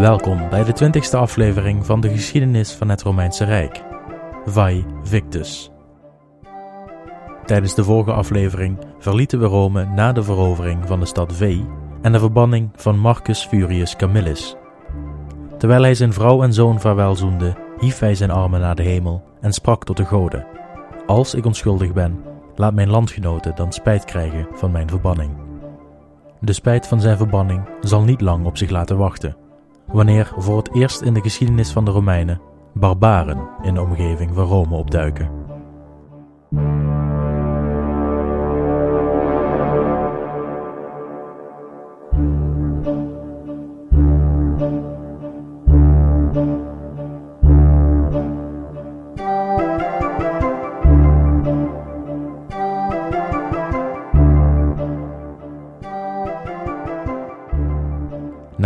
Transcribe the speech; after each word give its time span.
Welkom 0.00 0.48
bij 0.48 0.64
de 0.64 0.72
twintigste 0.72 1.16
aflevering 1.16 1.86
van 1.86 2.00
de 2.00 2.10
geschiedenis 2.10 2.72
van 2.72 2.88
het 2.88 3.02
Romeinse 3.02 3.44
Rijk. 3.44 3.82
Vai 4.44 4.84
Victus. 5.02 5.70
Tijdens 7.44 7.74
de 7.74 7.84
vorige 7.84 8.12
aflevering 8.12 8.78
verlieten 8.98 9.40
we 9.40 9.46
Rome 9.46 9.84
na 9.84 10.12
de 10.12 10.22
verovering 10.22 10.86
van 10.86 11.00
de 11.00 11.06
stad 11.06 11.32
Veii 11.32 11.66
en 12.02 12.12
de 12.12 12.18
verbanning 12.18 12.70
van 12.74 12.98
Marcus 12.98 13.46
Furius 13.46 13.96
Camillus. 13.96 14.56
Terwijl 15.58 15.82
hij 15.82 15.94
zijn 15.94 16.12
vrouw 16.12 16.42
en 16.42 16.52
zoon 16.52 16.80
vaarwelzoende, 16.80 17.56
hief 17.78 17.98
hij 17.98 18.14
zijn 18.14 18.30
armen 18.30 18.60
naar 18.60 18.76
de 18.76 18.82
hemel 18.82 19.22
en 19.40 19.52
sprak 19.52 19.84
tot 19.84 19.96
de 19.96 20.04
goden: 20.04 20.46
Als 21.06 21.34
ik 21.34 21.44
onschuldig 21.46 21.92
ben, 21.92 22.24
laat 22.54 22.74
mijn 22.74 22.90
landgenoten 22.90 23.54
dan 23.54 23.72
spijt 23.72 24.04
krijgen 24.04 24.46
van 24.52 24.70
mijn 24.70 24.88
verbanning. 24.88 25.30
De 26.40 26.52
spijt 26.52 26.86
van 26.86 27.00
zijn 27.00 27.16
verbanning 27.16 27.68
zal 27.80 28.02
niet 28.02 28.20
lang 28.20 28.46
op 28.46 28.56
zich 28.56 28.70
laten 28.70 28.96
wachten 28.96 29.39
wanneer 29.92 30.32
voor 30.36 30.56
het 30.56 30.74
eerst 30.74 31.00
in 31.00 31.14
de 31.14 31.20
geschiedenis 31.20 31.70
van 31.70 31.84
de 31.84 31.90
Romeinen 31.90 32.40
barbaren 32.74 33.48
in 33.62 33.74
de 33.74 33.80
omgeving 33.80 34.30
van 34.34 34.44
Rome 34.44 34.76
opduiken. 34.76 35.30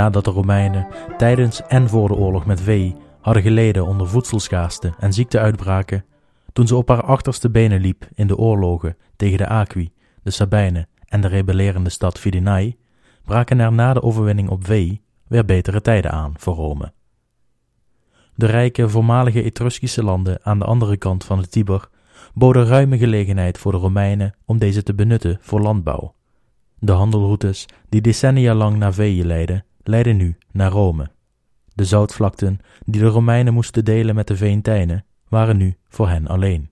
Nadat 0.05 0.25
de 0.25 0.31
Romeinen 0.31 0.87
tijdens 1.17 1.63
en 1.67 1.89
voor 1.89 2.09
de 2.09 2.15
oorlog 2.15 2.47
met 2.47 2.61
Vee 2.61 2.97
hadden 3.21 3.43
geleden 3.43 3.87
onder 3.87 4.09
voedselschaarste 4.09 4.95
en 4.99 5.13
ziekteuitbraken, 5.13 6.05
toen 6.53 6.67
ze 6.67 6.77
op 6.77 6.89
haar 6.89 7.03
achterste 7.03 7.51
benen 7.51 7.81
liep 7.81 8.09
in 8.15 8.27
de 8.27 8.37
oorlogen 8.37 8.97
tegen 9.17 9.39
de 9.39 9.49
Aqui, 9.49 9.93
de 10.23 10.31
Sabijnen 10.31 10.89
en 11.07 11.21
de 11.21 11.29
rebellerende 11.29 11.91
stad 11.91 12.19
Fidinae, 12.19 12.77
braken 13.25 13.61
er 13.61 13.73
na 13.73 13.93
de 13.93 14.03
overwinning 14.03 14.49
op 14.49 14.67
Vee 14.67 15.03
weer 15.29 15.45
betere 15.45 15.81
tijden 15.81 16.11
aan 16.11 16.33
voor 16.37 16.55
Rome. 16.55 16.93
De 18.35 18.47
rijke 18.47 18.89
voormalige 18.89 19.43
Etruskische 19.43 20.03
landen 20.03 20.39
aan 20.43 20.59
de 20.59 20.65
andere 20.65 20.97
kant 20.97 21.25
van 21.25 21.41
de 21.41 21.49
Tiber 21.49 21.89
boden 22.35 22.67
ruime 22.67 22.99
gelegenheid 22.99 23.59
voor 23.59 23.73
de 23.73 23.79
Romeinen 23.79 24.35
om 24.45 24.59
deze 24.59 24.83
te 24.83 24.95
benutten 24.95 25.39
voor 25.41 25.61
landbouw. 25.61 26.15
De 26.79 26.93
handelroutes 26.93 27.67
die 27.89 28.01
decennia 28.01 28.55
lang 28.55 28.77
naar 28.77 28.95
Veeën 28.95 29.27
leidden, 29.27 29.65
leidden 29.85 30.17
nu 30.17 30.37
naar 30.51 30.71
Rome. 30.71 31.11
De 31.75 31.85
zoutvlakten 31.85 32.59
die 32.85 33.01
de 33.01 33.07
Romeinen 33.07 33.53
moesten 33.53 33.85
delen 33.85 34.15
met 34.15 34.27
de 34.27 34.37
Veentijnen 34.37 35.05
waren 35.29 35.57
nu 35.57 35.77
voor 35.89 36.09
hen 36.09 36.27
alleen. 36.27 36.71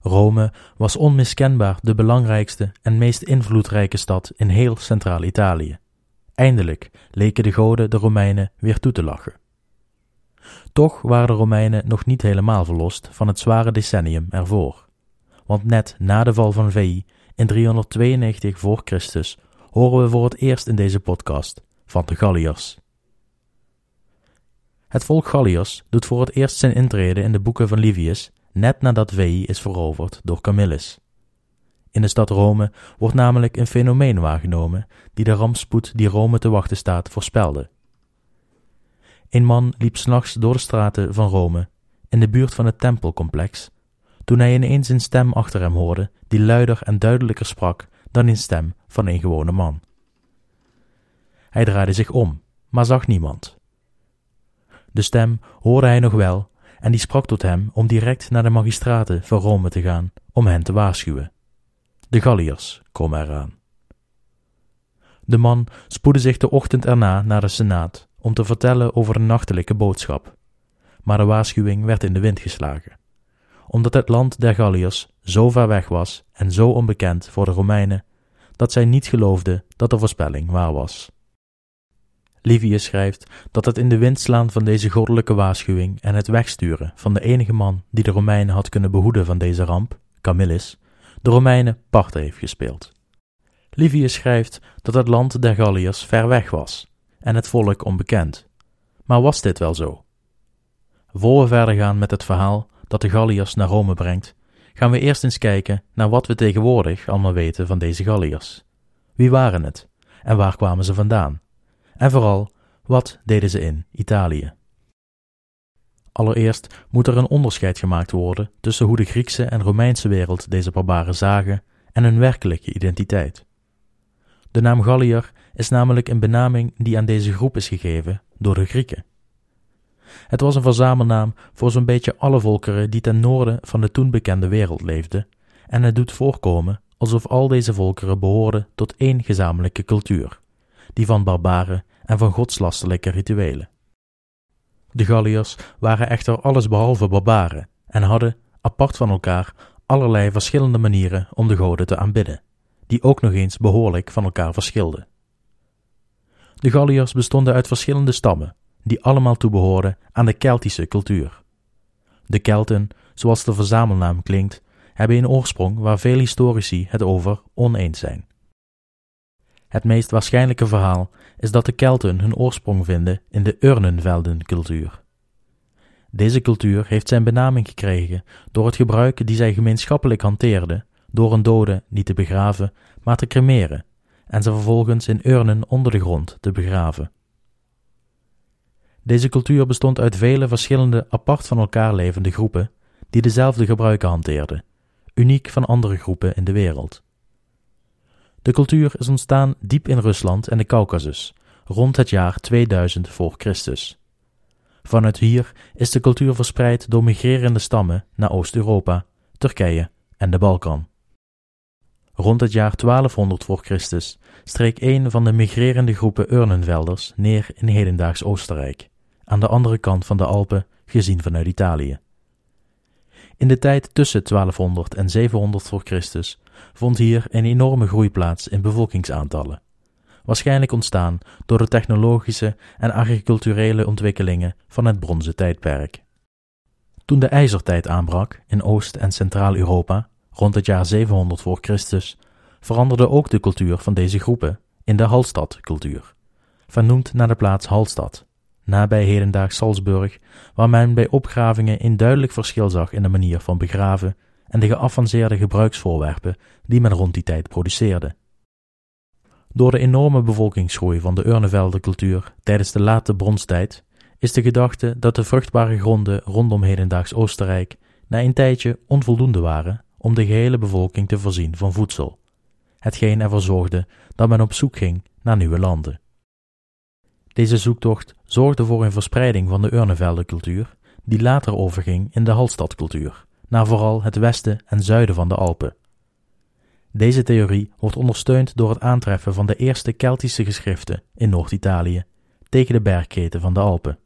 Rome 0.00 0.52
was 0.76 0.96
onmiskenbaar 0.96 1.78
de 1.80 1.94
belangrijkste 1.94 2.72
en 2.82 2.98
meest 2.98 3.22
invloedrijke 3.22 3.96
stad 3.96 4.32
in 4.36 4.48
heel 4.48 4.76
Centraal-Italië. 4.76 5.78
Eindelijk 6.34 6.90
leken 7.10 7.42
de 7.42 7.52
goden 7.52 7.90
de 7.90 7.96
Romeinen 7.96 8.52
weer 8.58 8.78
toe 8.78 8.92
te 8.92 9.02
lachen. 9.02 9.34
Toch 10.72 11.02
waren 11.02 11.26
de 11.26 11.32
Romeinen 11.32 11.88
nog 11.88 12.04
niet 12.04 12.22
helemaal 12.22 12.64
verlost 12.64 13.08
van 13.12 13.26
het 13.26 13.38
zware 13.38 13.72
decennium 13.72 14.26
ervoor. 14.30 14.88
Want 15.46 15.64
net 15.64 15.96
na 15.98 16.24
de 16.24 16.34
val 16.34 16.52
van 16.52 16.70
Veii 16.70 17.04
in 17.34 17.46
392 17.46 18.58
voor 18.58 18.80
Christus 18.84 19.38
horen 19.70 20.02
we 20.02 20.08
voor 20.08 20.24
het 20.24 20.36
eerst 20.36 20.66
in 20.66 20.76
deze 20.76 21.00
podcast 21.00 21.62
van 21.86 22.02
de 22.06 22.14
Galliërs. 22.14 22.78
Het 24.88 25.04
volk 25.04 25.26
Galliërs 25.26 25.84
doet 25.88 26.06
voor 26.06 26.20
het 26.20 26.34
eerst 26.34 26.56
zijn 26.56 26.74
intrede 26.74 27.20
in 27.20 27.32
de 27.32 27.40
boeken 27.40 27.68
van 27.68 27.78
Livius 27.78 28.30
net 28.52 28.80
nadat 28.80 29.12
Veii 29.12 29.44
is 29.44 29.60
veroverd 29.60 30.20
door 30.24 30.40
Camillus. 30.40 30.98
In 31.90 32.00
de 32.00 32.08
stad 32.08 32.30
Rome 32.30 32.72
wordt 32.98 33.14
namelijk 33.14 33.56
een 33.56 33.66
fenomeen 33.66 34.20
waargenomen 34.20 34.86
die 35.14 35.24
de 35.24 35.32
rampspoed 35.32 35.92
die 35.96 36.08
Rome 36.08 36.38
te 36.38 36.48
wachten 36.48 36.76
staat 36.76 37.08
voorspelde. 37.08 37.70
Een 39.30 39.44
man 39.44 39.74
liep 39.78 39.96
s'nachts 39.96 40.32
door 40.32 40.52
de 40.52 40.58
straten 40.58 41.14
van 41.14 41.28
Rome 41.28 41.68
in 42.08 42.20
de 42.20 42.28
buurt 42.28 42.54
van 42.54 42.66
het 42.66 42.78
tempelcomplex 42.78 43.70
toen 44.24 44.38
hij 44.38 44.54
ineens 44.54 44.88
een 44.88 45.00
stem 45.00 45.32
achter 45.32 45.60
hem 45.60 45.72
hoorde 45.72 46.10
die 46.28 46.40
luider 46.40 46.78
en 46.82 46.98
duidelijker 46.98 47.46
sprak 47.46 47.88
dan 48.10 48.26
een 48.26 48.36
stem 48.36 48.74
van 48.88 49.06
een 49.06 49.20
gewone 49.20 49.52
man. 49.52 49.80
Hij 51.50 51.64
draaide 51.64 51.92
zich 51.92 52.10
om, 52.10 52.42
maar 52.68 52.84
zag 52.84 53.06
niemand. 53.06 53.56
De 54.92 55.02
stem 55.02 55.40
hoorde 55.60 55.86
hij 55.86 56.00
nog 56.00 56.12
wel, 56.12 56.50
en 56.78 56.90
die 56.90 57.00
sprak 57.00 57.26
tot 57.26 57.42
hem 57.42 57.70
om 57.72 57.86
direct 57.86 58.30
naar 58.30 58.42
de 58.42 58.50
magistraten 58.50 59.22
van 59.22 59.38
Rome 59.38 59.68
te 59.68 59.80
gaan 59.80 60.12
om 60.32 60.46
hen 60.46 60.62
te 60.62 60.72
waarschuwen. 60.72 61.32
De 62.08 62.20
Galliërs 62.20 62.82
komen 62.92 63.22
eraan. 63.22 63.56
De 65.20 65.38
man 65.38 65.66
spoedde 65.88 66.20
zich 66.20 66.36
de 66.36 66.50
ochtend 66.50 66.86
erna 66.86 67.22
naar 67.22 67.40
de 67.40 67.48
Senaat 67.48 68.08
om 68.18 68.34
te 68.34 68.44
vertellen 68.44 68.96
over 68.96 69.16
een 69.16 69.26
nachtelijke 69.26 69.74
boodschap, 69.74 70.36
maar 71.02 71.18
de 71.18 71.24
waarschuwing 71.24 71.84
werd 71.84 72.04
in 72.04 72.12
de 72.12 72.20
wind 72.20 72.40
geslagen 72.40 72.98
omdat 73.68 73.94
het 73.94 74.08
land 74.08 74.40
der 74.40 74.54
Galliërs 74.54 75.08
zo 75.22 75.50
ver 75.50 75.68
weg 75.68 75.88
was 75.88 76.24
en 76.32 76.52
zo 76.52 76.70
onbekend 76.70 77.28
voor 77.28 77.44
de 77.44 77.50
Romeinen, 77.50 78.04
dat 78.58 78.72
zij 78.72 78.84
niet 78.84 79.06
geloofden 79.06 79.64
dat 79.76 79.90
de 79.90 79.98
voorspelling 79.98 80.50
waar 80.50 80.72
was. 80.72 81.10
Livius 82.42 82.84
schrijft 82.84 83.30
dat 83.50 83.64
het 83.64 83.78
in 83.78 83.88
de 83.88 83.98
wind 83.98 84.20
slaan 84.20 84.50
van 84.50 84.64
deze 84.64 84.90
goddelijke 84.90 85.34
waarschuwing 85.34 86.00
en 86.00 86.14
het 86.14 86.26
wegsturen 86.26 86.92
van 86.94 87.14
de 87.14 87.20
enige 87.20 87.52
man 87.52 87.82
die 87.90 88.04
de 88.04 88.10
Romeinen 88.10 88.54
had 88.54 88.68
kunnen 88.68 88.90
behoeden 88.90 89.24
van 89.24 89.38
deze 89.38 89.64
ramp, 89.64 89.98
Camillus, 90.20 90.78
de 91.22 91.30
Romeinen 91.30 91.78
parten 91.90 92.20
heeft 92.20 92.38
gespeeld. 92.38 92.92
Livius 93.70 94.12
schrijft 94.12 94.60
dat 94.82 94.94
het 94.94 95.08
land 95.08 95.42
der 95.42 95.54
Galliërs 95.54 96.04
ver 96.04 96.28
weg 96.28 96.50
was 96.50 96.92
en 97.18 97.34
het 97.34 97.48
volk 97.48 97.84
onbekend. 97.84 98.46
Maar 99.04 99.20
was 99.20 99.40
dit 99.40 99.58
wel 99.58 99.74
zo? 99.74 100.04
Voor 101.12 101.42
we 101.42 101.48
verder 101.48 101.74
gaan 101.74 101.98
met 101.98 102.10
het 102.10 102.24
verhaal, 102.24 102.68
dat 102.86 103.00
de 103.00 103.10
Galliërs 103.10 103.54
naar 103.54 103.68
Rome 103.68 103.94
brengt, 103.94 104.34
gaan 104.78 104.90
we 104.90 105.00
eerst 105.00 105.24
eens 105.24 105.38
kijken 105.38 105.82
naar 105.94 106.08
wat 106.08 106.26
we 106.26 106.34
tegenwoordig 106.34 107.08
allemaal 107.08 107.32
weten 107.32 107.66
van 107.66 107.78
deze 107.78 108.04
Galliërs. 108.04 108.64
Wie 109.14 109.30
waren 109.30 109.62
het 109.62 109.88
en 110.22 110.36
waar 110.36 110.56
kwamen 110.56 110.84
ze 110.84 110.94
vandaan? 110.94 111.40
En 111.96 112.10
vooral, 112.10 112.52
wat 112.82 113.20
deden 113.24 113.50
ze 113.50 113.60
in 113.60 113.86
Italië? 113.90 114.52
Allereerst 116.12 116.84
moet 116.90 117.06
er 117.06 117.16
een 117.16 117.28
onderscheid 117.28 117.78
gemaakt 117.78 118.10
worden 118.10 118.50
tussen 118.60 118.86
hoe 118.86 118.96
de 118.96 119.04
Griekse 119.04 119.44
en 119.44 119.62
Romeinse 119.62 120.08
wereld 120.08 120.50
deze 120.50 120.70
barbaren 120.70 121.14
zagen 121.14 121.62
en 121.92 122.04
hun 122.04 122.18
werkelijke 122.18 122.74
identiteit. 122.74 123.46
De 124.50 124.60
naam 124.60 124.82
Galliër 124.82 125.32
is 125.54 125.68
namelijk 125.68 126.08
een 126.08 126.20
benaming 126.20 126.74
die 126.76 126.96
aan 126.96 127.04
deze 127.04 127.32
groep 127.32 127.56
is 127.56 127.68
gegeven 127.68 128.22
door 128.36 128.54
de 128.54 128.64
Grieken. 128.64 129.04
Het 130.26 130.40
was 130.40 130.54
een 130.54 130.62
verzamelnaam 130.62 131.34
voor 131.52 131.70
zo'n 131.70 131.84
beetje 131.84 132.14
alle 132.18 132.40
volkeren 132.40 132.90
die 132.90 133.00
ten 133.00 133.20
noorden 133.20 133.58
van 133.60 133.80
de 133.80 133.90
toen 133.90 134.10
bekende 134.10 134.48
wereld 134.48 134.82
leefden, 134.82 135.26
en 135.66 135.82
het 135.82 135.94
doet 135.94 136.12
voorkomen 136.12 136.80
alsof 136.98 137.26
al 137.26 137.48
deze 137.48 137.74
volkeren 137.74 138.18
behoorden 138.18 138.68
tot 138.74 138.94
één 138.96 139.22
gezamenlijke 139.22 139.84
cultuur, 139.84 140.40
die 140.92 141.06
van 141.06 141.24
barbaren 141.24 141.84
en 142.04 142.18
van 142.18 142.32
godslastelijke 142.32 143.10
rituelen. 143.10 143.68
De 144.92 145.04
Galliërs 145.04 145.56
waren 145.78 146.08
echter 146.08 146.40
allesbehalve 146.40 147.08
barbaren 147.08 147.68
en 147.86 148.02
hadden, 148.02 148.36
apart 148.60 148.96
van 148.96 149.10
elkaar, 149.10 149.54
allerlei 149.86 150.30
verschillende 150.30 150.78
manieren 150.78 151.28
om 151.34 151.48
de 151.48 151.56
goden 151.56 151.86
te 151.86 151.96
aanbidden, 151.96 152.42
die 152.86 153.02
ook 153.02 153.20
nog 153.20 153.32
eens 153.32 153.56
behoorlijk 153.56 154.10
van 154.10 154.24
elkaar 154.24 154.52
verschilden. 154.52 155.06
De 156.54 156.70
Galliërs 156.70 157.12
bestonden 157.12 157.54
uit 157.54 157.66
verschillende 157.66 158.12
stammen, 158.12 158.54
die 158.88 159.02
allemaal 159.02 159.36
toebehoorden 159.36 159.98
aan 160.12 160.26
de 160.26 160.32
Keltische 160.32 160.88
cultuur. 160.88 161.42
De 162.26 162.38
Kelten, 162.38 162.88
zoals 163.14 163.44
de 163.44 163.52
verzamelnaam 163.52 164.22
klinkt, 164.22 164.62
hebben 164.94 165.16
een 165.16 165.28
oorsprong 165.28 165.78
waar 165.78 165.98
veel 165.98 166.18
historici 166.18 166.86
het 166.90 167.02
over 167.02 167.42
oneens 167.54 167.98
zijn. 167.98 168.26
Het 169.68 169.84
meest 169.84 170.10
waarschijnlijke 170.10 170.66
verhaal 170.66 171.10
is 171.38 171.50
dat 171.50 171.66
de 171.66 171.72
Kelten 171.72 172.20
hun 172.20 172.34
oorsprong 172.34 172.84
vinden 172.84 173.20
in 173.30 173.42
de 173.42 173.56
urnenveldencultuur. 173.60 175.02
Deze 176.10 176.40
cultuur 176.40 176.86
heeft 176.88 177.08
zijn 177.08 177.24
benaming 177.24 177.68
gekregen 177.68 178.24
door 178.52 178.66
het 178.66 178.76
gebruik 178.76 179.26
die 179.26 179.36
zij 179.36 179.54
gemeenschappelijk 179.54 180.20
hanteerden 180.20 180.86
door 181.06 181.32
een 181.32 181.42
dode 181.42 181.82
niet 181.88 182.06
te 182.06 182.14
begraven, 182.14 182.72
maar 183.02 183.16
te 183.16 183.26
cremeren 183.26 183.84
en 184.26 184.42
ze 184.42 184.52
vervolgens 184.52 185.08
in 185.08 185.20
urnen 185.22 185.68
onder 185.68 185.92
de 185.92 186.00
grond 186.00 186.36
te 186.40 186.52
begraven. 186.52 187.10
Deze 189.08 189.28
cultuur 189.28 189.66
bestond 189.66 190.00
uit 190.00 190.16
vele 190.16 190.48
verschillende 190.48 191.06
apart 191.08 191.46
van 191.46 191.58
elkaar 191.58 191.94
levende 191.94 192.30
groepen 192.30 192.70
die 193.10 193.22
dezelfde 193.22 193.66
gebruiken 193.66 194.08
hanteerden, 194.08 194.64
uniek 195.14 195.48
van 195.48 195.64
andere 195.64 195.96
groepen 195.96 196.34
in 196.34 196.44
de 196.44 196.52
wereld. 196.52 197.02
De 198.42 198.52
cultuur 198.52 198.92
is 198.98 199.08
ontstaan 199.08 199.54
diep 199.60 199.88
in 199.88 199.98
Rusland 199.98 200.48
en 200.48 200.58
de 200.58 200.64
Caucasus, 200.64 201.34
rond 201.64 201.96
het 201.96 202.10
jaar 202.10 202.36
2000 202.36 203.08
voor 203.08 203.34
Christus. 203.36 203.98
Vanuit 204.82 205.18
hier 205.18 205.52
is 205.74 205.90
de 205.90 206.00
cultuur 206.00 206.34
verspreid 206.34 206.90
door 206.90 207.04
migrerende 207.04 207.58
stammen 207.58 208.04
naar 208.14 208.30
Oost-Europa, 208.30 209.04
Turkije 209.38 209.90
en 210.16 210.30
de 210.30 210.38
Balkan. 210.38 210.88
Rond 212.14 212.40
het 212.40 212.52
jaar 212.52 212.76
1200 212.76 213.44
voor 213.44 213.58
Christus 213.58 214.18
streek 214.44 214.80
een 214.80 215.10
van 215.10 215.24
de 215.24 215.32
migrerende 215.32 215.94
groepen 215.94 216.34
Urnenvelders 216.34 217.12
neer 217.16 217.46
in 217.54 217.68
hedendaags 217.68 218.24
Oostenrijk, 218.24 218.88
aan 219.28 219.40
de 219.40 219.46
andere 219.46 219.78
kant 219.78 220.06
van 220.06 220.16
de 220.16 220.24
Alpen, 220.24 220.66
gezien 220.86 221.22
vanuit 221.22 221.46
Italië. 221.46 221.98
In 223.36 223.48
de 223.48 223.58
tijd 223.58 223.94
tussen 223.94 224.24
1200 224.24 224.94
en 224.94 225.10
700 225.10 225.64
voor 225.64 225.80
Christus 225.84 226.40
vond 226.72 226.98
hier 226.98 227.24
een 227.28 227.44
enorme 227.44 227.86
groei 227.86 228.10
plaats 228.10 228.48
in 228.48 228.60
bevolkingsaantallen, 228.60 229.62
waarschijnlijk 230.24 230.72
ontstaan 230.72 231.18
door 231.46 231.58
de 231.58 231.68
technologische 231.68 232.56
en 232.78 232.90
agriculturele 232.90 233.86
ontwikkelingen 233.86 234.54
van 234.68 234.84
het 234.84 235.00
bronzen 235.00 235.36
tijdperk. 235.36 236.02
Toen 237.04 237.18
de 237.18 237.28
ijzertijd 237.28 237.88
aanbrak 237.88 238.42
in 238.46 238.62
Oost- 238.62 238.96
en 238.96 239.12
Centraal-Europa, 239.12 240.08
rond 240.30 240.54
het 240.54 240.66
jaar 240.66 240.86
700 240.86 241.40
voor 241.40 241.58
Christus, 241.60 242.18
veranderde 242.60 243.08
ook 243.08 243.30
de 243.30 243.40
cultuur 243.40 243.78
van 243.78 243.94
deze 243.94 244.18
groepen 244.18 244.60
in 244.84 244.96
de 244.96 245.04
Hallstattcultuur, 245.04 246.14
vernoemd 246.66 247.12
naar 247.12 247.28
de 247.28 247.34
plaats 247.34 247.66
Hallstatt, 247.66 248.26
nabij 248.68 249.04
hedendaags 249.04 249.56
Salzburg, 249.56 250.18
waar 250.54 250.70
men 250.70 250.94
bij 250.94 251.08
opgravingen 251.08 251.84
een 251.84 251.96
duidelijk 251.96 252.32
verschil 252.32 252.70
zag 252.70 252.92
in 252.92 253.02
de 253.02 253.08
manier 253.08 253.40
van 253.40 253.58
begraven 253.58 254.16
en 254.46 254.60
de 254.60 254.66
geavanceerde 254.66 255.36
gebruiksvoorwerpen 255.36 256.36
die 256.66 256.80
men 256.80 256.92
rond 256.92 257.14
die 257.14 257.22
tijd 257.22 257.48
produceerde. 257.48 258.14
Door 259.52 259.70
de 259.70 259.78
enorme 259.78 260.22
bevolkingsgroei 260.22 261.00
van 261.00 261.14
de 261.14 261.26
Urnevelde 261.26 261.80
cultuur 261.80 262.34
tijdens 262.42 262.72
de 262.72 262.80
late 262.80 263.14
bronstijd 263.14 263.84
is 264.18 264.32
de 264.32 264.42
gedachte 264.42 264.98
dat 264.98 265.14
de 265.14 265.24
vruchtbare 265.24 265.78
gronden 265.78 266.20
rondom 266.24 266.62
hedendaags 266.62 267.14
Oostenrijk 267.14 267.76
na 268.06 268.20
een 268.20 268.32
tijdje 268.32 268.78
onvoldoende 268.86 269.40
waren 269.40 269.84
om 269.98 270.14
de 270.14 270.26
gehele 270.26 270.58
bevolking 270.58 271.08
te 271.08 271.18
voorzien 271.18 271.56
van 271.56 271.72
voedsel, 271.72 272.18
hetgeen 272.78 273.20
ervoor 273.20 273.40
zorgde 273.40 273.86
dat 274.14 274.28
men 274.28 274.40
op 274.40 274.52
zoek 274.52 274.76
ging 274.76 275.02
naar 275.22 275.36
nieuwe 275.36 275.58
landen. 275.58 276.00
Deze 277.38 277.56
zoektocht 277.56 278.14
zorgde 278.24 278.64
voor 278.64 278.84
een 278.84 278.92
verspreiding 278.92 279.48
van 279.48 279.62
de 279.62 279.72
Urnevelde 279.72 280.24
cultuur, 280.24 280.76
die 281.04 281.22
later 281.22 281.56
overging 281.56 282.14
in 282.14 282.24
de 282.24 282.30
Hallstattcultuur, 282.30 283.24
naar 283.48 283.66
vooral 283.66 284.02
het 284.02 284.16
westen 284.16 284.58
en 284.66 284.82
zuiden 284.82 285.14
van 285.14 285.28
de 285.28 285.34
Alpen. 285.34 285.76
Deze 286.92 287.22
theorie 287.22 287.72
wordt 287.78 287.96
ondersteund 287.96 288.56
door 288.56 288.68
het 288.68 288.80
aantreffen 288.80 289.34
van 289.34 289.46
de 289.46 289.56
eerste 289.56 289.92
Keltische 289.92 290.44
geschriften 290.44 291.02
in 291.14 291.30
Noord-Italië 291.30 292.04
tegen 292.48 292.74
de 292.74 292.80
bergketen 292.80 293.40
van 293.40 293.54
de 293.54 293.60
Alpen. 293.60 293.98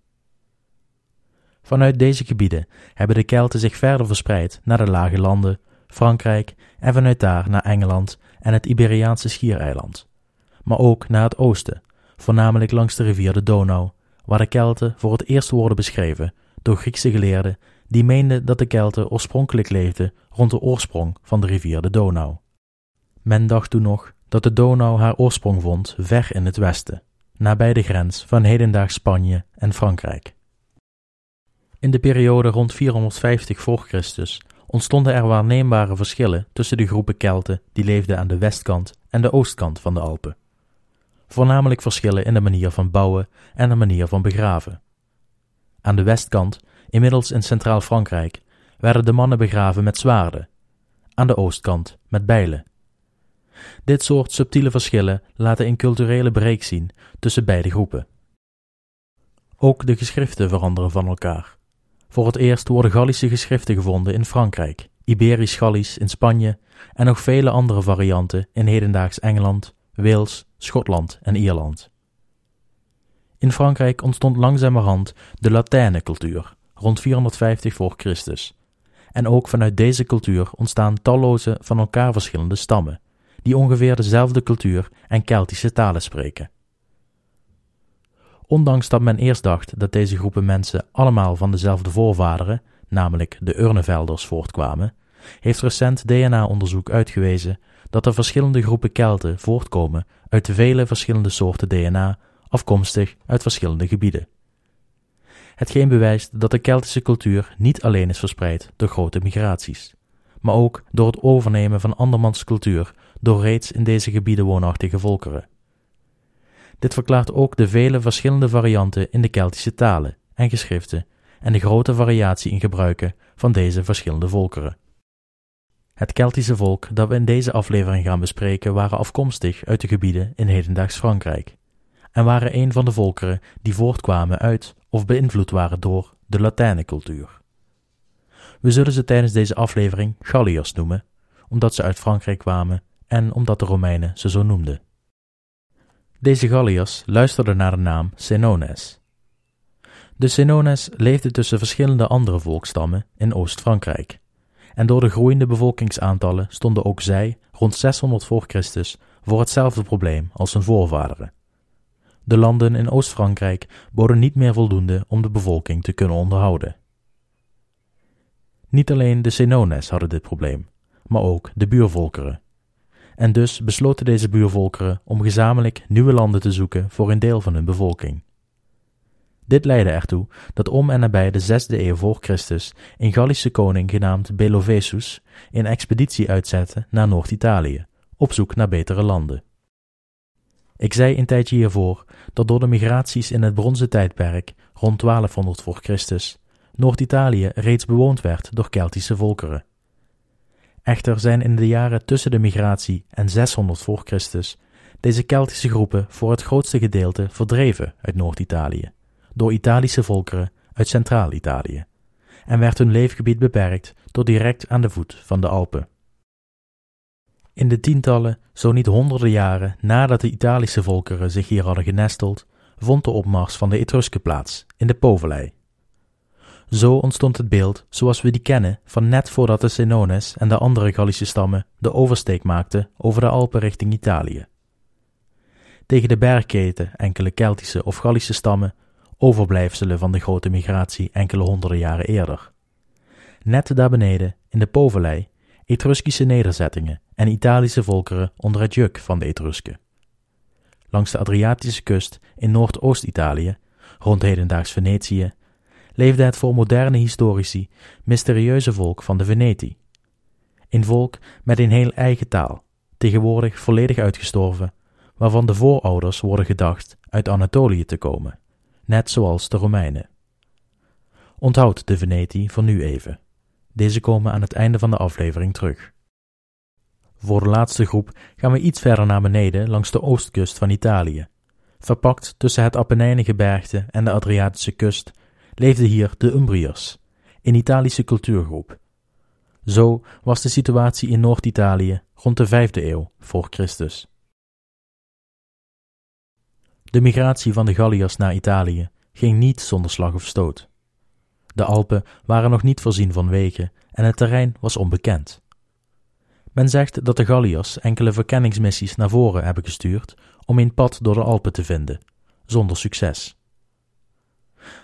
Vanuit 1.62 1.99
deze 1.99 2.25
gebieden 2.25 2.67
hebben 2.94 3.17
de 3.17 3.25
Kelten 3.25 3.61
zich 3.61 3.76
verder 3.76 4.06
verspreid 4.06 4.61
naar 4.64 4.79
de 4.79 4.90
lage 4.90 5.19
landen, 5.19 5.61
Frankrijk 5.87 6.55
en 6.79 6.93
vanuit 6.93 7.20
daar 7.20 7.50
naar 7.50 7.62
Engeland 7.62 8.19
en 8.40 8.52
het 8.52 8.67
Iberiaanse 8.67 9.29
schiereiland, 9.29 10.08
maar 10.64 10.79
ook 10.79 11.08
naar 11.08 11.23
het 11.23 11.38
oosten, 11.38 11.82
voornamelijk 12.22 12.70
langs 12.70 12.96
de 12.96 13.02
rivier 13.02 13.32
de 13.32 13.42
Donau, 13.42 13.90
waar 14.24 14.38
de 14.38 14.46
Kelten 14.46 14.94
voor 14.96 15.12
het 15.12 15.28
eerst 15.28 15.50
worden 15.50 15.76
beschreven 15.76 16.34
door 16.62 16.76
Griekse 16.76 17.10
geleerden 17.10 17.58
die 17.88 18.04
meenden 18.04 18.44
dat 18.44 18.58
de 18.58 18.66
Kelten 18.66 19.08
oorspronkelijk 19.08 19.70
leefden 19.70 20.12
rond 20.30 20.50
de 20.50 20.60
oorsprong 20.60 21.16
van 21.22 21.40
de 21.40 21.46
rivier 21.46 21.80
de 21.80 21.90
Donau. 21.90 22.36
Men 23.22 23.46
dacht 23.46 23.70
toen 23.70 23.82
nog 23.82 24.12
dat 24.28 24.42
de 24.42 24.52
Donau 24.52 25.00
haar 25.00 25.16
oorsprong 25.16 25.62
vond 25.62 25.94
ver 25.98 26.28
in 26.34 26.46
het 26.46 26.56
westen, 26.56 27.02
nabij 27.36 27.72
de 27.72 27.82
grens 27.82 28.24
van 28.24 28.42
hedendaags 28.42 28.94
Spanje 28.94 29.44
en 29.54 29.72
Frankrijk. 29.72 30.34
In 31.78 31.90
de 31.90 31.98
periode 31.98 32.48
rond 32.48 32.72
450 32.72 33.60
voor 33.60 33.78
Christus 33.78 34.40
ontstonden 34.66 35.14
er 35.14 35.26
waarneembare 35.26 35.96
verschillen 35.96 36.46
tussen 36.52 36.76
de 36.76 36.86
groepen 36.86 37.16
Kelten 37.16 37.62
die 37.72 37.84
leefden 37.84 38.19
aan 38.19 38.28
de 38.28 38.38
westkant 38.38 38.92
en 39.10 39.22
de 39.22 39.32
oostkant 39.32 39.80
van 39.80 39.94
de 39.94 40.00
Alpen. 40.00 40.36
Voornamelijk 41.32 41.82
verschillen 41.82 42.25
in 42.25 42.34
de 42.34 42.40
manier 42.40 42.70
van 42.70 42.90
bouwen 42.90 43.29
en 43.55 43.69
de 43.69 43.75
manier 43.75 44.06
van 44.06 44.23
begraven. 44.23 44.82
Aan 45.81 45.96
de 45.96 46.02
westkant, 46.02 46.61
inmiddels 46.88 47.31
in 47.31 47.43
Centraal 47.43 47.81
Frankrijk, 47.81 48.43
werden 48.79 49.05
de 49.05 49.12
mannen 49.12 49.38
begraven 49.38 49.84
met 49.84 49.99
zwaarden, 49.99 50.49
aan 51.14 51.26
de 51.26 51.37
oostkant 51.37 51.99
met 52.08 52.26
bijlen. 52.26 52.64
Dit 53.84 54.02
soort 54.02 54.32
subtiele 54.32 54.70
verschillen 54.70 55.23
laten 55.34 55.67
een 55.67 55.76
culturele 55.76 56.31
breek 56.31 56.62
zien 56.62 56.90
tussen 57.19 57.44
beide 57.44 57.70
groepen. 57.70 58.06
Ook 59.56 59.87
de 59.87 59.96
geschriften 59.96 60.49
veranderen 60.49 60.90
van 60.90 61.06
elkaar. 61.06 61.56
Voor 62.08 62.26
het 62.26 62.37
eerst 62.37 62.69
worden 62.69 62.90
Gallische 62.90 63.29
geschriften 63.29 63.75
gevonden 63.75 64.14
in 64.14 64.25
Frankrijk, 64.25 64.88
Iberisch-Gallisch 65.05 65.99
in 65.99 66.08
Spanje 66.08 66.58
en 66.93 67.06
nog 67.06 67.20
vele 67.20 67.50
andere 67.50 67.82
varianten 67.82 68.49
in 68.52 68.67
hedendaags 68.67 69.20
Engeland, 69.20 69.75
Wales, 69.94 70.46
Schotland 70.58 71.18
en 71.22 71.34
Ierland. 71.34 71.90
In 73.38 73.52
Frankrijk 73.52 74.02
ontstond 74.02 74.36
langzamerhand 74.36 75.14
de 75.34 75.50
Latijne 75.50 76.02
cultuur, 76.02 76.56
rond 76.74 77.00
450 77.00 77.74
voor 77.74 77.94
Christus. 77.96 78.54
En 79.10 79.28
ook 79.28 79.48
vanuit 79.48 79.76
deze 79.76 80.04
cultuur 80.04 80.50
ontstaan 80.54 81.02
talloze 81.02 81.56
van 81.60 81.78
elkaar 81.78 82.12
verschillende 82.12 82.56
stammen, 82.56 83.00
die 83.42 83.56
ongeveer 83.56 83.96
dezelfde 83.96 84.42
cultuur 84.42 84.88
en 85.08 85.24
Keltische 85.24 85.72
talen 85.72 86.02
spreken. 86.02 86.50
Ondanks 88.46 88.88
dat 88.88 89.00
men 89.00 89.16
eerst 89.16 89.42
dacht 89.42 89.78
dat 89.78 89.92
deze 89.92 90.16
groepen 90.16 90.44
mensen 90.44 90.84
allemaal 90.92 91.36
van 91.36 91.50
dezelfde 91.50 91.90
voorvaderen, 91.90 92.62
namelijk 92.88 93.38
de 93.40 93.58
Urnevelders, 93.58 94.26
voortkwamen, 94.26 94.94
heeft 95.40 95.60
recent 95.60 96.08
DNA-onderzoek 96.08 96.90
uitgewezen 96.90 97.58
dat 97.92 98.06
er 98.06 98.14
verschillende 98.14 98.62
groepen 98.62 98.92
Kelten 98.92 99.38
voortkomen 99.38 100.06
uit 100.28 100.48
vele 100.52 100.86
verschillende 100.86 101.28
soorten 101.28 101.68
DNA, 101.68 102.18
afkomstig 102.48 103.16
uit 103.26 103.42
verschillende 103.42 103.88
gebieden. 103.88 104.28
Hetgeen 105.54 105.88
bewijst 105.88 106.40
dat 106.40 106.50
de 106.50 106.58
Keltische 106.58 107.02
cultuur 107.02 107.55
niet 107.58 107.82
alleen 107.82 108.08
is 108.08 108.19
verspreid 108.19 108.70
door 108.76 108.88
grote 108.88 109.20
migraties, 109.22 109.94
maar 110.40 110.55
ook 110.55 110.82
door 110.90 111.06
het 111.06 111.22
overnemen 111.22 111.81
van 111.81 111.96
andermans 111.96 112.44
cultuur 112.44 112.94
door 113.20 113.40
reeds 113.40 113.72
in 113.72 113.84
deze 113.84 114.10
gebieden 114.10 114.44
woonachtige 114.44 114.98
volkeren. 114.98 115.48
Dit 116.78 116.94
verklaart 116.94 117.32
ook 117.32 117.56
de 117.56 117.69
vele 117.69 118.00
verschillende 118.00 118.48
varianten 118.48 119.10
in 119.10 119.22
de 119.22 119.28
Keltische 119.28 119.74
talen 119.74 120.17
en 120.34 120.50
geschriften 120.50 121.06
en 121.40 121.52
de 121.52 121.58
grote 121.58 121.94
variatie 121.94 122.52
in 122.52 122.60
gebruiken 122.60 123.14
van 123.36 123.52
deze 123.52 123.84
verschillende 123.84 124.28
volkeren. 124.28 124.76
Het 126.02 126.12
Keltische 126.12 126.56
volk 126.56 126.88
dat 126.92 127.08
we 127.08 127.14
in 127.14 127.24
deze 127.24 127.52
aflevering 127.52 128.04
gaan 128.04 128.20
bespreken 128.20 128.74
waren 128.74 128.98
afkomstig 128.98 129.64
uit 129.64 129.80
de 129.80 129.88
gebieden 129.88 130.32
in 130.34 130.46
hedendaags 130.46 130.96
Frankrijk 130.96 131.56
en 132.10 132.24
waren 132.24 132.56
een 132.56 132.72
van 132.72 132.84
de 132.84 132.92
volkeren 132.92 133.40
die 133.60 133.74
voortkwamen 133.74 134.38
uit 134.38 134.74
of 134.88 135.06
beïnvloed 135.06 135.50
waren 135.50 135.80
door 135.80 136.14
de 136.26 136.40
Latijnse 136.40 136.84
cultuur. 136.84 137.40
We 138.60 138.70
zullen 138.70 138.92
ze 138.92 139.04
tijdens 139.04 139.32
deze 139.32 139.54
aflevering 139.54 140.16
Galliërs 140.20 140.72
noemen, 140.72 141.04
omdat 141.48 141.74
ze 141.74 141.82
uit 141.82 141.98
Frankrijk 141.98 142.38
kwamen 142.38 142.82
en 143.06 143.32
omdat 143.32 143.58
de 143.58 143.64
Romeinen 143.64 144.10
ze 144.14 144.30
zo 144.30 144.42
noemden. 144.42 144.80
Deze 146.18 146.48
Galliërs 146.48 147.02
luisterden 147.06 147.56
naar 147.56 147.70
de 147.70 147.82
naam 147.82 148.10
Senones. 148.14 149.00
De 150.16 150.28
Senones 150.28 150.88
leefden 150.96 151.32
tussen 151.32 151.58
verschillende 151.58 152.06
andere 152.06 152.40
volkstammen 152.40 153.06
in 153.16 153.34
Oost-Frankrijk. 153.34 154.20
En 154.74 154.86
door 154.86 155.00
de 155.00 155.08
groeiende 155.08 155.46
bevolkingsaantallen 155.46 156.46
stonden 156.48 156.84
ook 156.84 157.00
zij 157.00 157.38
rond 157.52 157.74
600 157.74 158.24
voor 158.24 158.44
Christus 158.46 158.98
voor 159.22 159.38
hetzelfde 159.38 159.82
probleem 159.82 160.31
als 160.32 160.52
hun 160.52 160.62
voorvaderen. 160.62 161.32
De 162.24 162.36
landen 162.36 162.74
in 162.74 162.91
Oost-Frankrijk 162.91 163.88
boden 163.93 164.19
niet 164.19 164.34
meer 164.34 164.55
voldoende 164.55 165.05
om 165.08 165.22
de 165.22 165.31
bevolking 165.31 165.82
te 165.82 165.93
kunnen 165.93 166.17
onderhouden. 166.17 166.76
Niet 168.69 168.91
alleen 168.91 169.22
de 169.22 169.31
Senones 169.31 169.91
hadden 169.91 170.08
dit 170.08 170.22
probleem, 170.22 170.69
maar 171.06 171.22
ook 171.22 171.50
de 171.55 171.69
buurvolkeren, 171.69 172.41
en 173.17 173.32
dus 173.32 173.60
besloten 173.60 174.05
deze 174.05 174.29
buurvolkeren 174.29 175.00
om 175.05 175.22
gezamenlijk 175.22 175.84
nieuwe 175.88 176.12
landen 176.12 176.41
te 176.41 176.52
zoeken 176.52 176.91
voor 176.91 177.10
een 177.10 177.19
deel 177.19 177.41
van 177.41 177.55
hun 177.55 177.64
bevolking. 177.64 178.22
Dit 179.46 179.65
leidde 179.65 179.91
ertoe 179.91 180.27
dat 180.53 180.69
om 180.69 180.91
en 180.91 181.01
nabij 181.01 181.31
de 181.31 181.41
zesde 181.41 181.84
eeuw 181.84 181.96
voor 181.96 182.17
Christus 182.20 182.72
een 182.96 183.13
Gallische 183.13 183.51
koning 183.51 183.91
genaamd 183.91 184.37
Belovesus 184.37 185.22
een 185.51 185.67
expeditie 185.67 186.31
uitzette 186.31 186.87
naar 186.91 187.08
Noord-Italië, 187.08 187.87
op 188.17 188.32
zoek 188.32 188.55
naar 188.55 188.69
betere 188.69 189.03
landen. 189.03 189.43
Ik 190.77 190.94
zei 190.94 191.19
een 191.19 191.27
tijdje 191.27 191.56
hiervoor 191.56 192.05
dat 192.32 192.49
door 192.49 192.61
de 192.61 192.67
migraties 192.67 193.31
in 193.31 193.43
het 193.43 193.55
bronzen 193.55 193.89
tijdperk 193.89 194.55
rond 194.75 195.01
1200 195.01 195.63
voor 195.63 195.79
Christus 195.82 196.39
Noord-Italië 196.75 197.51
reeds 197.55 197.84
bewoond 197.84 198.20
werd 198.20 198.49
door 198.56 198.70
Keltische 198.70 199.17
volkeren. 199.17 199.65
Echter 200.82 201.20
zijn 201.20 201.43
in 201.43 201.56
de 201.56 201.67
jaren 201.67 202.05
tussen 202.05 202.31
de 202.31 202.39
migratie 202.39 203.05
en 203.11 203.29
600 203.29 203.79
voor 203.79 204.01
Christus 204.05 204.58
deze 205.01 205.22
Keltische 205.22 205.69
groepen 205.69 206.06
voor 206.08 206.31
het 206.31 206.43
grootste 206.43 206.79
gedeelte 206.79 207.27
verdreven 207.31 207.94
uit 208.01 208.15
Noord-Italië, 208.15 208.93
door 209.34 209.53
Italische 209.53 210.03
volkeren 210.03 210.53
uit 210.72 210.89
Centraal-Italië, 210.89 211.84
en 212.44 212.58
werd 212.58 212.79
hun 212.79 212.91
leefgebied 212.91 213.39
beperkt 213.39 213.94
tot 214.10 214.27
direct 214.27 214.69
aan 214.69 214.81
de 214.81 214.91
voet 214.91 215.15
van 215.15 215.41
de 215.41 215.48
Alpen. 215.48 215.89
In 217.55 217.69
de 217.69 217.81
tientallen, 217.81 218.39
zo 218.53 218.72
niet 218.72 218.86
honderden 218.86 219.31
jaren 219.31 219.77
nadat 219.81 220.20
de 220.20 220.31
Italische 220.31 220.82
volkeren 220.82 221.31
zich 221.31 221.48
hier 221.48 221.65
hadden 221.65 221.84
genesteld, 221.84 222.46
vond 222.77 223.05
de 223.05 223.10
opmars 223.10 223.56
van 223.56 223.70
de 223.70 223.79
Etrusken 223.79 224.22
plaats 224.22 224.67
in 224.77 224.86
de 224.86 224.94
Povellei. 224.94 225.53
Zo 226.69 226.94
ontstond 226.94 227.36
het 227.36 227.48
beeld 227.48 227.86
zoals 227.89 228.22
we 228.22 228.31
die 228.31 228.41
kennen 228.41 228.81
van 228.84 229.08
net 229.08 229.31
voordat 229.31 229.60
de 229.60 229.69
Senones 229.69 230.36
en 230.36 230.48
de 230.48 230.58
andere 230.58 230.93
Gallische 230.93 231.24
stammen 231.24 231.67
de 231.79 231.93
oversteek 231.93 232.43
maakten 232.43 232.91
over 232.96 233.20
de 233.20 233.29
Alpen 233.29 233.60
richting 233.60 233.93
Italië. 233.93 234.46
Tegen 235.86 236.08
de 236.08 236.19
bergketen 236.19 236.94
enkele 236.96 237.31
Keltische 237.31 237.84
of 237.84 237.96
Gallische 237.96 238.32
stammen, 238.32 238.74
overblijfselen 239.22 239.98
van 239.98 240.12
de 240.12 240.19
grote 240.19 240.48
migratie 240.48 241.10
enkele 241.12 241.43
honderden 241.43 241.79
jaren 241.79 242.06
eerder. 242.06 242.52
Net 243.43 243.76
daar 243.76 243.91
beneden, 243.91 244.36
in 244.48 244.58
de 244.58 244.67
Povellei, 244.67 245.29
Etruskische 245.64 246.24
nederzettingen 246.24 247.00
en 247.14 247.29
Italische 247.29 247.82
volkeren 247.82 248.32
onder 248.36 248.60
het 248.60 248.74
juk 248.74 248.98
van 248.98 249.19
de 249.19 249.24
Etrusken. 249.24 249.81
Langs 250.88 251.10
de 251.10 251.19
Adriatische 251.19 251.82
kust 251.82 252.20
in 252.36 252.50
Noordoost-Italië, 252.50 253.56
rond 253.98 254.22
hedendaags 254.22 254.72
Venetië, 254.72 255.32
leefde 255.94 256.22
het 256.22 256.36
voor 256.36 256.55
moderne 256.55 256.98
historici 256.98 257.69
mysterieuze 258.05 258.72
volk 258.72 259.02
van 259.02 259.17
de 259.17 259.24
Veneti. 259.24 259.76
Een 260.69 260.84
volk 260.84 261.19
met 261.44 261.58
een 261.58 261.70
heel 261.70 261.93
eigen 261.93 262.29
taal, 262.29 262.64
tegenwoordig 262.96 263.58
volledig 263.58 263.98
uitgestorven, 263.98 264.72
waarvan 265.17 265.46
de 265.46 265.55
voorouders 265.55 266.20
worden 266.20 266.46
gedacht 266.46 266.96
uit 267.08 267.29
Anatolië 267.29 267.84
te 267.84 267.96
komen, 267.96 268.38
net 268.84 269.10
zoals 269.10 269.48
de 269.48 269.56
Romeinen. 269.56 270.08
Onthoud 271.39 271.86
de 271.86 271.98
Veneti 271.98 272.48
voor 272.48 272.62
nu 272.62 272.84
even. 272.84 273.20
Deze 273.72 274.01
komen 274.01 274.32
aan 274.32 274.41
het 274.41 274.53
einde 274.53 274.79
van 274.79 274.91
de 274.91 274.96
aflevering 274.96 275.55
terug. 275.55 275.93
Voor 277.17 277.41
de 277.41 277.48
laatste 277.48 277.84
groep 277.84 278.19
gaan 278.36 278.53
we 278.53 278.58
iets 278.58 278.81
verder 278.81 279.06
naar 279.06 279.20
beneden 279.20 279.70
langs 279.70 279.91
de 279.91 280.03
oostkust 280.03 280.58
van 280.58 280.70
Italië. 280.70 281.27
Verpakt 281.79 282.34
tussen 282.39 282.65
het 282.65 282.77
Apennijnengebergte 282.77 283.86
en 283.91 284.05
de 284.05 284.12
Adriatische 284.12 284.72
kust 284.72 285.10
leefden 285.55 285.86
hier 285.86 286.15
de 286.19 286.32
Umbriërs, 286.32 286.98
een 287.43 287.55
Italische 287.55 288.05
cultuurgroep. 288.05 288.79
Zo 289.65 290.05
was 290.22 290.43
de 290.43 290.48
situatie 290.48 291.08
in 291.08 291.20
Noord-Italië 291.20 292.03
rond 292.15 292.36
de 292.36 292.46
vijfde 292.46 292.86
eeuw 292.86 293.10
voor 293.19 293.46
Christus. 293.51 294.11
De 296.93 297.01
migratie 297.01 297.53
van 297.53 297.67
de 297.67 297.75
Galliërs 297.75 298.17
naar 298.17 298.34
Italië 298.34 298.91
ging 299.13 299.39
niet 299.39 299.61
zonder 299.61 299.91
slag 299.91 300.15
of 300.15 300.25
stoot. 300.25 300.69
De 301.55 301.65
Alpen 301.65 302.03
waren 302.25 302.51
nog 302.51 302.63
niet 302.63 302.81
voorzien 302.81 303.13
van 303.13 303.29
wegen 303.29 303.72
en 303.91 304.05
het 304.05 304.17
terrein 304.17 304.55
was 304.61 304.77
onbekend. 304.77 305.43
Men 306.53 306.69
zegt 306.69 307.05
dat 307.05 307.17
de 307.17 307.25
Galliërs 307.25 307.79
enkele 307.79 308.13
verkenningsmissies 308.13 308.96
naar 308.96 309.08
voren 309.08 309.44
hebben 309.44 309.65
gestuurd 309.65 310.15
om 310.44 310.58
een 310.58 310.75
pad 310.75 310.99
door 311.03 311.15
de 311.15 311.22
Alpen 311.22 311.53
te 311.53 311.65
vinden, 311.65 312.01
zonder 312.46 312.77
succes. 312.77 313.37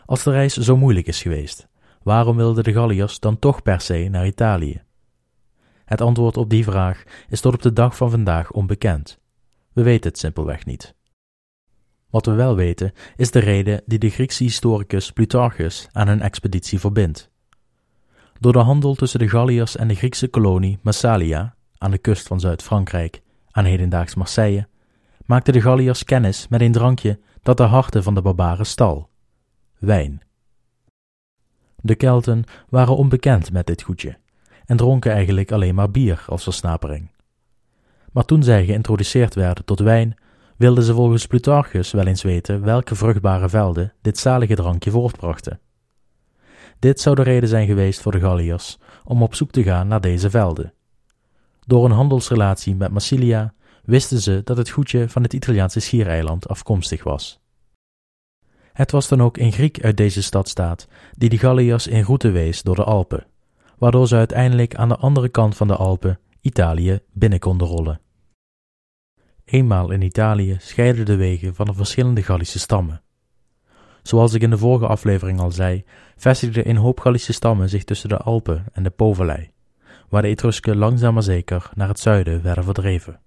Als 0.07 0.23
de 0.23 0.31
reis 0.31 0.57
zo 0.57 0.77
moeilijk 0.77 1.07
is 1.07 1.23
geweest, 1.23 1.69
waarom 2.03 2.37
wilden 2.37 2.65
de 2.65 2.73
Galliërs 2.73 3.21
dan 3.21 3.39
toch 3.39 3.63
per 3.63 3.81
se 3.81 4.09
naar 4.11 4.27
Italië? 4.27 4.83
Het 5.85 6.01
antwoord 6.01 6.37
op 6.37 6.51
die 6.51 6.65
vraag 6.65 7.03
is 7.29 7.41
tot 7.41 7.55
op 7.55 7.63
de 7.63 7.73
dag 7.73 7.97
van 7.97 8.11
vandaag 8.11 8.51
onbekend. 8.51 9.19
We 9.73 9.83
weten 9.83 10.11
het 10.11 10.19
simpelweg 10.19 10.65
niet. 10.65 10.97
Wat 12.11 12.27
we 12.27 12.33
wel 12.33 12.57
weten 12.57 12.93
is 13.17 13.31
de 13.31 13.39
reden 13.39 13.83
die 13.87 13.99
de 13.99 14.11
Griekse 14.11 14.43
historicus 14.43 15.13
Plutarchus 15.13 15.89
aan 15.93 16.09
hun 16.09 16.21
expeditie 16.21 16.81
verbindt. 16.81 17.31
Door 18.41 18.53
de 18.53 18.59
handel 18.59 18.95
tussen 18.95 19.19
de 19.19 19.29
Galliërs 19.29 19.77
en 19.77 19.89
de 19.89 19.95
Griekse 19.95 20.29
kolonie 20.29 20.79
Massalia, 20.83 21.55
aan 21.79 21.91
de 21.91 21.99
kust 21.99 22.27
van 22.27 22.41
Zuid-Frankrijk, 22.41 23.23
aan 23.51 23.65
hedendaags 23.65 24.15
Marseille, 24.15 24.69
maakten 25.27 25.53
de 25.53 25.61
Galliërs 25.61 26.05
kennis 26.05 26.49
met 26.49 26.61
een 26.61 26.73
drankje 26.73 27.19
dat 27.43 27.57
de 27.57 27.63
harten 27.63 28.03
van 28.03 28.15
de 28.15 28.23
barbaren 28.23 28.67
stal: 28.67 29.09
wijn. 29.79 30.21
De 31.77 31.95
Kelten 31.95 32.45
waren 32.69 32.97
onbekend 32.97 33.53
met 33.53 33.67
dit 33.67 33.83
goedje 33.83 34.19
en 34.67 34.77
dronken 34.77 35.13
eigenlijk 35.13 35.53
alleen 35.53 35.75
maar 35.75 35.91
bier 35.91 36.25
als 36.27 36.43
versnapering. 36.43 37.11
Maar 38.13 38.25
toen 38.25 38.43
zij 38.43 38.65
geïntroduceerd 38.65 39.35
werden 39.35 39.65
tot 39.65 39.79
wijn, 39.79 40.17
wilden 40.59 40.85
ze 40.85 40.95
volgens 40.95 41.27
Plutarchus 41.27 41.91
wel 41.91 42.07
eens 42.07 42.23
weten 42.23 42.63
welke 42.63 42.95
vruchtbare 42.95 43.49
velden 43.49 43.93
dit 44.03 44.19
zalige 44.19 44.55
drankje 44.55 44.91
voortbrachten. 44.91 45.61
Dit 46.79 47.01
zou 47.01 47.15
de 47.15 47.23
reden 47.23 47.49
zijn 47.49 47.67
geweest 47.67 48.01
voor 48.01 48.13
de 48.13 48.21
Galliërs 48.21 48.79
om 49.05 49.23
op 49.23 49.35
zoek 49.35 49.51
te 49.51 49.63
gaan 49.63 49.89
naar 49.89 50.01
deze 50.01 50.31
velden. 50.31 50.73
Door 51.67 51.85
een 51.85 51.91
handelsrelatie 51.91 52.75
met 52.75 52.91
Massilia 52.91 53.55
wisten 53.85 54.21
ze 54.21 54.41
dat 54.45 54.57
het 54.57 54.71
goedje 54.71 55.09
van 55.09 55.23
het 55.23 55.33
Italiaanse 55.33 55.81
schiereiland 55.81 56.49
afkomstig 56.49 57.05
was. 57.05 57.41
Het 58.73 58.91
was 58.91 59.09
dan 59.09 59.23
ook 59.23 59.37
een 59.37 59.53
Griek 59.53 59.85
uit 59.85 59.97
deze 59.97 60.23
stadstaat 60.23 60.89
die 61.17 61.29
de 61.29 61.39
Galliërs 61.39 61.87
in 61.87 62.03
route 62.03 62.31
wees 62.31 62.63
door 62.63 62.75
de 62.75 62.85
Alpen, 62.85 63.27
waardoor 63.79 64.09
ze 64.09 64.17
uiteindelijk 64.17 64.75
aan 64.75 64.89
de 64.89 64.97
andere 64.97 65.29
kant 65.29 65.57
van 65.57 65.69
de 65.69 65.77
Alpen 65.77 66.19
Italië 66.41 67.01
binnen 67.13 67.39
konden 67.39 67.67
rollen. 67.67 68.01
Eenmaal 69.51 69.91
in 69.91 70.03
Italië 70.03 70.57
scheiden 70.61 71.05
de 71.05 71.17
wegen 71.17 71.55
van 71.55 71.67
de 71.67 71.75
verschillende 71.75 72.23
Gallische 72.23 72.59
stammen. 72.59 73.03
Zoals 74.03 74.35
ik 74.35 74.43
in 74.43 74.51
de 74.51 74.59
vorige 74.59 74.87
aflevering 74.87 75.41
al 75.41 75.51
zei, 75.51 75.85
vestigden 76.17 76.69
een 76.69 76.77
hoop 76.77 77.01
Gallische 77.01 77.33
stammen 77.33 77.69
zich 77.69 77.85
tussen 77.85 78.09
de 78.09 78.17
Alpen 78.17 78.65
en 78.73 78.83
de 78.83 78.91
Povellei, 78.91 79.51
waar 80.09 80.23
de 80.23 80.29
Etrusken 80.29 80.77
langzaam 80.77 81.15
maar 81.15 81.23
zeker 81.23 81.71
naar 81.75 81.89
het 81.89 82.01
zuiden 82.01 82.43
werden 82.43 82.65
verdreven. 82.65 83.21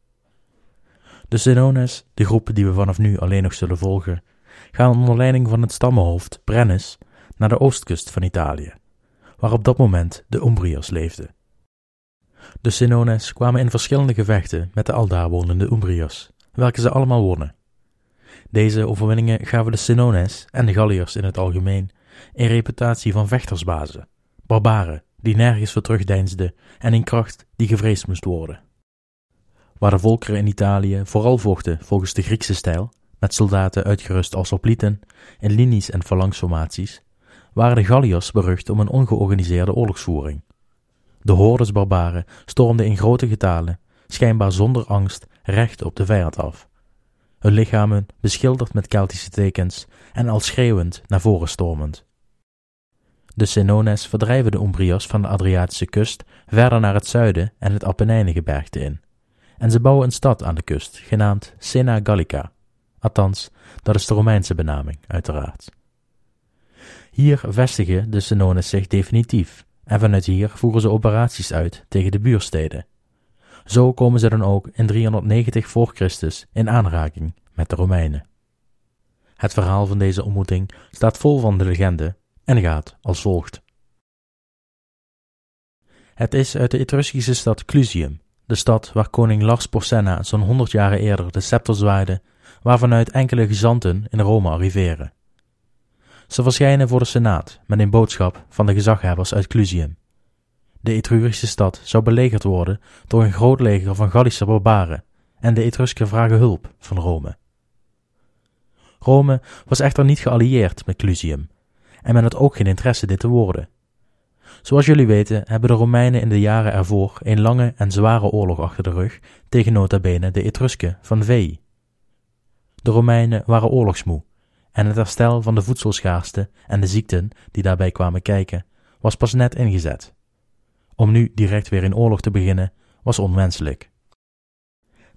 De 1.28 1.38
Senones, 1.38 2.06
de 2.14 2.26
groep 2.26 2.50
die 2.54 2.66
we 2.66 2.74
vanaf 2.74 2.98
nu 2.98 3.18
alleen 3.18 3.44
nog 3.44 3.54
zullen 3.54 3.78
volgen, 3.78 4.24
gaan 4.72 4.92
onder 4.92 5.18
leiding 5.18 5.50
van 5.50 5.62
het 5.62 5.72
stammenhoofd 5.72 6.42
Brennus 6.44 6.98
naar 7.38 7.50
de 7.50 7.60
oostkust 7.60 8.10
van 8.10 8.24
Italië, 8.24 8.74
waar 9.38 9.52
op 9.52 9.64
dat 9.64 9.78
moment 9.78 10.26
de 10.28 10.42
Umbriërs 10.42 10.90
leefden. 10.90 11.36
De 12.62 12.70
Senones 12.70 13.34
kwamen 13.34 13.62
in 13.62 13.70
verschillende 13.70 14.14
gevechten 14.14 14.72
met 14.74 14.86
de 14.86 14.94
aldaar 14.94 15.30
wonende 15.30 15.72
Umbriërs, 15.72 16.30
welke 16.52 16.82
ze 16.82 16.90
allemaal 16.90 17.22
wonnen. 17.22 17.56
Deze 18.50 18.88
overwinningen 18.88 19.46
gaven 19.46 19.72
de 19.72 19.78
Senones 19.78 20.46
en 20.52 20.66
de 20.66 20.74
Galliërs 20.74 21.16
in 21.16 21.24
het 21.24 21.38
algemeen 21.38 21.90
een 22.34 22.48
reputatie 22.48 23.12
van 23.12 23.28
vechtersbazen, 23.28 24.08
barbaren 24.46 25.04
die 25.18 25.36
nergens 25.36 25.72
voor 25.72 25.82
terugdeinsden 25.82 26.54
en 26.80 26.94
een 26.94 27.04
kracht 27.04 27.46
die 27.56 27.68
gevreesd 27.68 28.08
moest 28.08 28.26
worden. 28.26 28.62
Waar 29.78 29.92
de 29.92 30.00
volkeren 30.00 30.38
in 30.38 30.48
Italië 30.48 31.02
vooral 31.04 31.38
vochten 31.38 31.80
volgens 31.82 32.14
de 32.14 32.22
Griekse 32.22 32.56
stijl, 32.56 32.94
met 33.20 33.34
soldaten 33.34 33.84
uitgerust 33.84 34.36
als 34.36 34.50
hoplieten, 34.50 35.00
in 35.40 35.52
linies 35.52 35.90
en 35.90 36.04
phalanxformaties, 36.04 37.04
waren 37.54 37.76
de 37.76 37.86
Galliërs 37.86 38.32
berucht 38.32 38.70
om 38.70 38.80
een 38.80 38.90
ongeorganiseerde 38.90 39.74
oorlogsvoering. 39.74 40.42
De 41.22 41.32
hordes 41.32 41.72
barbaren 41.72 42.26
stormden 42.46 42.86
in 42.86 42.98
grote 42.98 43.28
getalen, 43.28 43.80
schijnbaar 44.08 44.52
zonder 44.52 44.86
angst, 44.86 45.26
recht 45.44 45.84
op 45.84 45.96
de 45.96 46.06
vijand 46.06 46.38
af. 46.38 46.70
Hun 47.40 47.54
lichamen 47.54 48.08
beschilderd 48.20 48.74
met 48.74 48.88
Keltische 48.88 49.30
tekens 49.30 49.88
en 50.14 50.30
al 50.30 50.40
schreeuwend 50.40 51.02
naar 51.08 51.22
voren 51.22 51.48
stormend. 51.48 52.06
De 53.36 53.46
Senones 53.46 54.08
verdrijven 54.08 54.52
de 54.52 54.58
Umbriërs 54.58 55.08
van 55.08 55.22
de 55.22 55.28
Adriatische 55.28 55.86
kust 55.86 56.24
verder 56.48 56.80
naar 56.80 56.94
het 56.94 57.08
zuiden 57.08 57.54
en 57.60 57.72
het 57.72 57.84
Apennijnengebergte 57.84 58.80
in, 58.80 59.00
en 59.58 59.72
ze 59.72 59.80
bouwen 59.80 60.06
een 60.06 60.12
stad 60.12 60.44
aan 60.44 60.56
de 60.56 60.62
kust, 60.62 60.98
genaamd 60.98 61.54
Sena 61.58 62.00
Gallica. 62.04 62.52
Althans, 63.00 63.50
dat 63.82 63.96
is 63.96 64.06
de 64.06 64.14
Romeinse 64.14 64.56
benaming, 64.56 65.00
uiteraard. 65.08 65.70
Hier 67.12 67.42
vestigen 67.48 68.12
de 68.12 68.20
Senones 68.20 68.70
zich 68.70 68.88
definitief 68.88 69.66
en 69.84 70.00
vanuit 70.00 70.26
hier 70.26 70.50
voeren 70.50 70.82
ze 70.82 70.90
operaties 70.90 71.54
uit 71.54 71.86
tegen 71.88 72.12
de 72.12 72.20
buursteden. 72.20 72.86
Zo 73.66 73.94
komen 73.94 74.20
ze 74.20 74.30
dan 74.30 74.44
ook 74.44 74.70
in 74.72 74.88
390 74.88 75.68
voor 75.68 75.92
Christus 75.94 76.48
in 76.54 76.70
aanraking 76.70 77.34
met 77.54 77.70
de 77.70 77.76
Romeinen. 77.76 78.26
Het 79.36 79.54
verhaal 79.54 79.86
van 79.86 79.98
deze 79.98 80.24
ontmoeting 80.24 80.72
staat 80.92 81.18
vol 81.18 81.40
van 81.40 81.58
de 81.58 81.66
legende 81.66 82.16
en 82.44 82.62
gaat 82.62 82.98
als 83.02 83.22
volgt. 83.22 83.62
Het 86.14 86.34
is 86.34 86.58
uit 86.58 86.72
de 86.72 86.78
Etruskische 86.78 87.34
stad 87.34 87.66
Clusium, 87.66 88.22
de 88.46 88.56
stad 88.56 88.92
waar 88.94 89.10
koning 89.10 89.42
Lars 89.42 89.66
Porsenna 89.66 90.24
zo'n 90.24 90.42
honderd 90.42 90.72
jaren 90.72 91.00
eerder 91.00 91.32
de 91.32 91.40
scepter 91.40 91.76
zwaaide, 91.76 92.22
waarvanuit 92.62 93.12
enkele 93.12 93.48
gezanten 93.48 94.06
in 94.10 94.20
Rome 94.20 94.50
arriveren. 94.50 95.14
Ze 96.32 96.44
verschijnen 96.44 96.88
voor 96.88 97.00
de 97.00 97.06
Senaat 97.06 97.60
met 97.66 97.80
een 97.80 97.90
boodschap 97.90 98.46
van 98.50 98.66
de 98.66 98.74
gezaghebbers 98.74 99.34
uit 99.34 99.48
Clusium. 99.48 99.98
De 100.80 100.92
Etrurische 100.92 101.48
stad 101.48 101.82
zou 101.84 102.04
belegerd 102.04 102.44
worden 102.44 102.80
door 103.08 103.24
een 103.24 103.34
groot 103.34 103.60
leger 103.60 103.96
van 103.96 104.12
Gallische 104.12 104.46
barbaren 104.46 105.04
en 105.40 105.54
de 105.54 105.64
Etrusken 105.64 106.08
vragen 106.08 106.38
hulp 106.38 106.74
van 106.80 106.98
Rome. 106.98 107.38
Rome 109.00 109.42
was 109.66 109.80
echter 109.80 110.06
niet 110.06 110.20
geallieerd 110.20 110.86
met 110.86 110.96
Clusium 110.96 111.50
en 112.02 112.14
men 112.14 112.24
had 112.24 112.36
ook 112.36 112.56
geen 112.56 112.68
interesse 112.68 113.08
dit 113.08 113.20
te 113.20 113.28
worden. 113.28 113.70
Zoals 114.62 114.86
jullie 114.86 115.08
weten 115.08 115.42
hebben 115.46 115.70
de 115.70 115.76
Romeinen 115.76 116.22
in 116.22 116.30
de 116.30 116.40
jaren 116.40 116.74
ervoor 116.74 117.18
een 117.24 117.42
lange 117.42 117.74
en 117.76 117.92
zware 117.92 118.26
oorlog 118.26 118.60
achter 118.60 118.84
de 118.84 118.92
rug 118.92 119.20
tegen 119.50 119.74
nota 119.74 120.00
bene 120.00 120.32
de 120.32 120.44
Etrusken 120.44 120.98
van 121.02 121.24
Veii. 121.24 121.60
De 122.76 122.92
Romeinen 122.92 123.44
waren 123.46 123.70
oorlogsmoe 123.70 124.24
en 124.72 124.86
het 124.86 124.96
herstel 124.96 125.42
van 125.42 125.56
de 125.56 125.62
voedselschaarste 125.62 126.50
en 126.68 126.82
de 126.82 126.88
ziekten 126.88 127.30
die 127.52 127.64
daarbij 127.64 127.92
kwamen 127.92 128.22
kijken 128.22 128.66
was 129.00 129.16
pas 129.16 129.34
net 129.34 129.56
ingezet. 129.56 130.14
Om 130.96 131.12
nu 131.12 131.32
direct 131.36 131.70
weer 131.70 131.84
in 131.84 131.96
oorlog 131.96 132.22
te 132.22 132.32
beginnen 132.32 132.74
was 133.04 133.20
onwenselijk. 133.20 133.92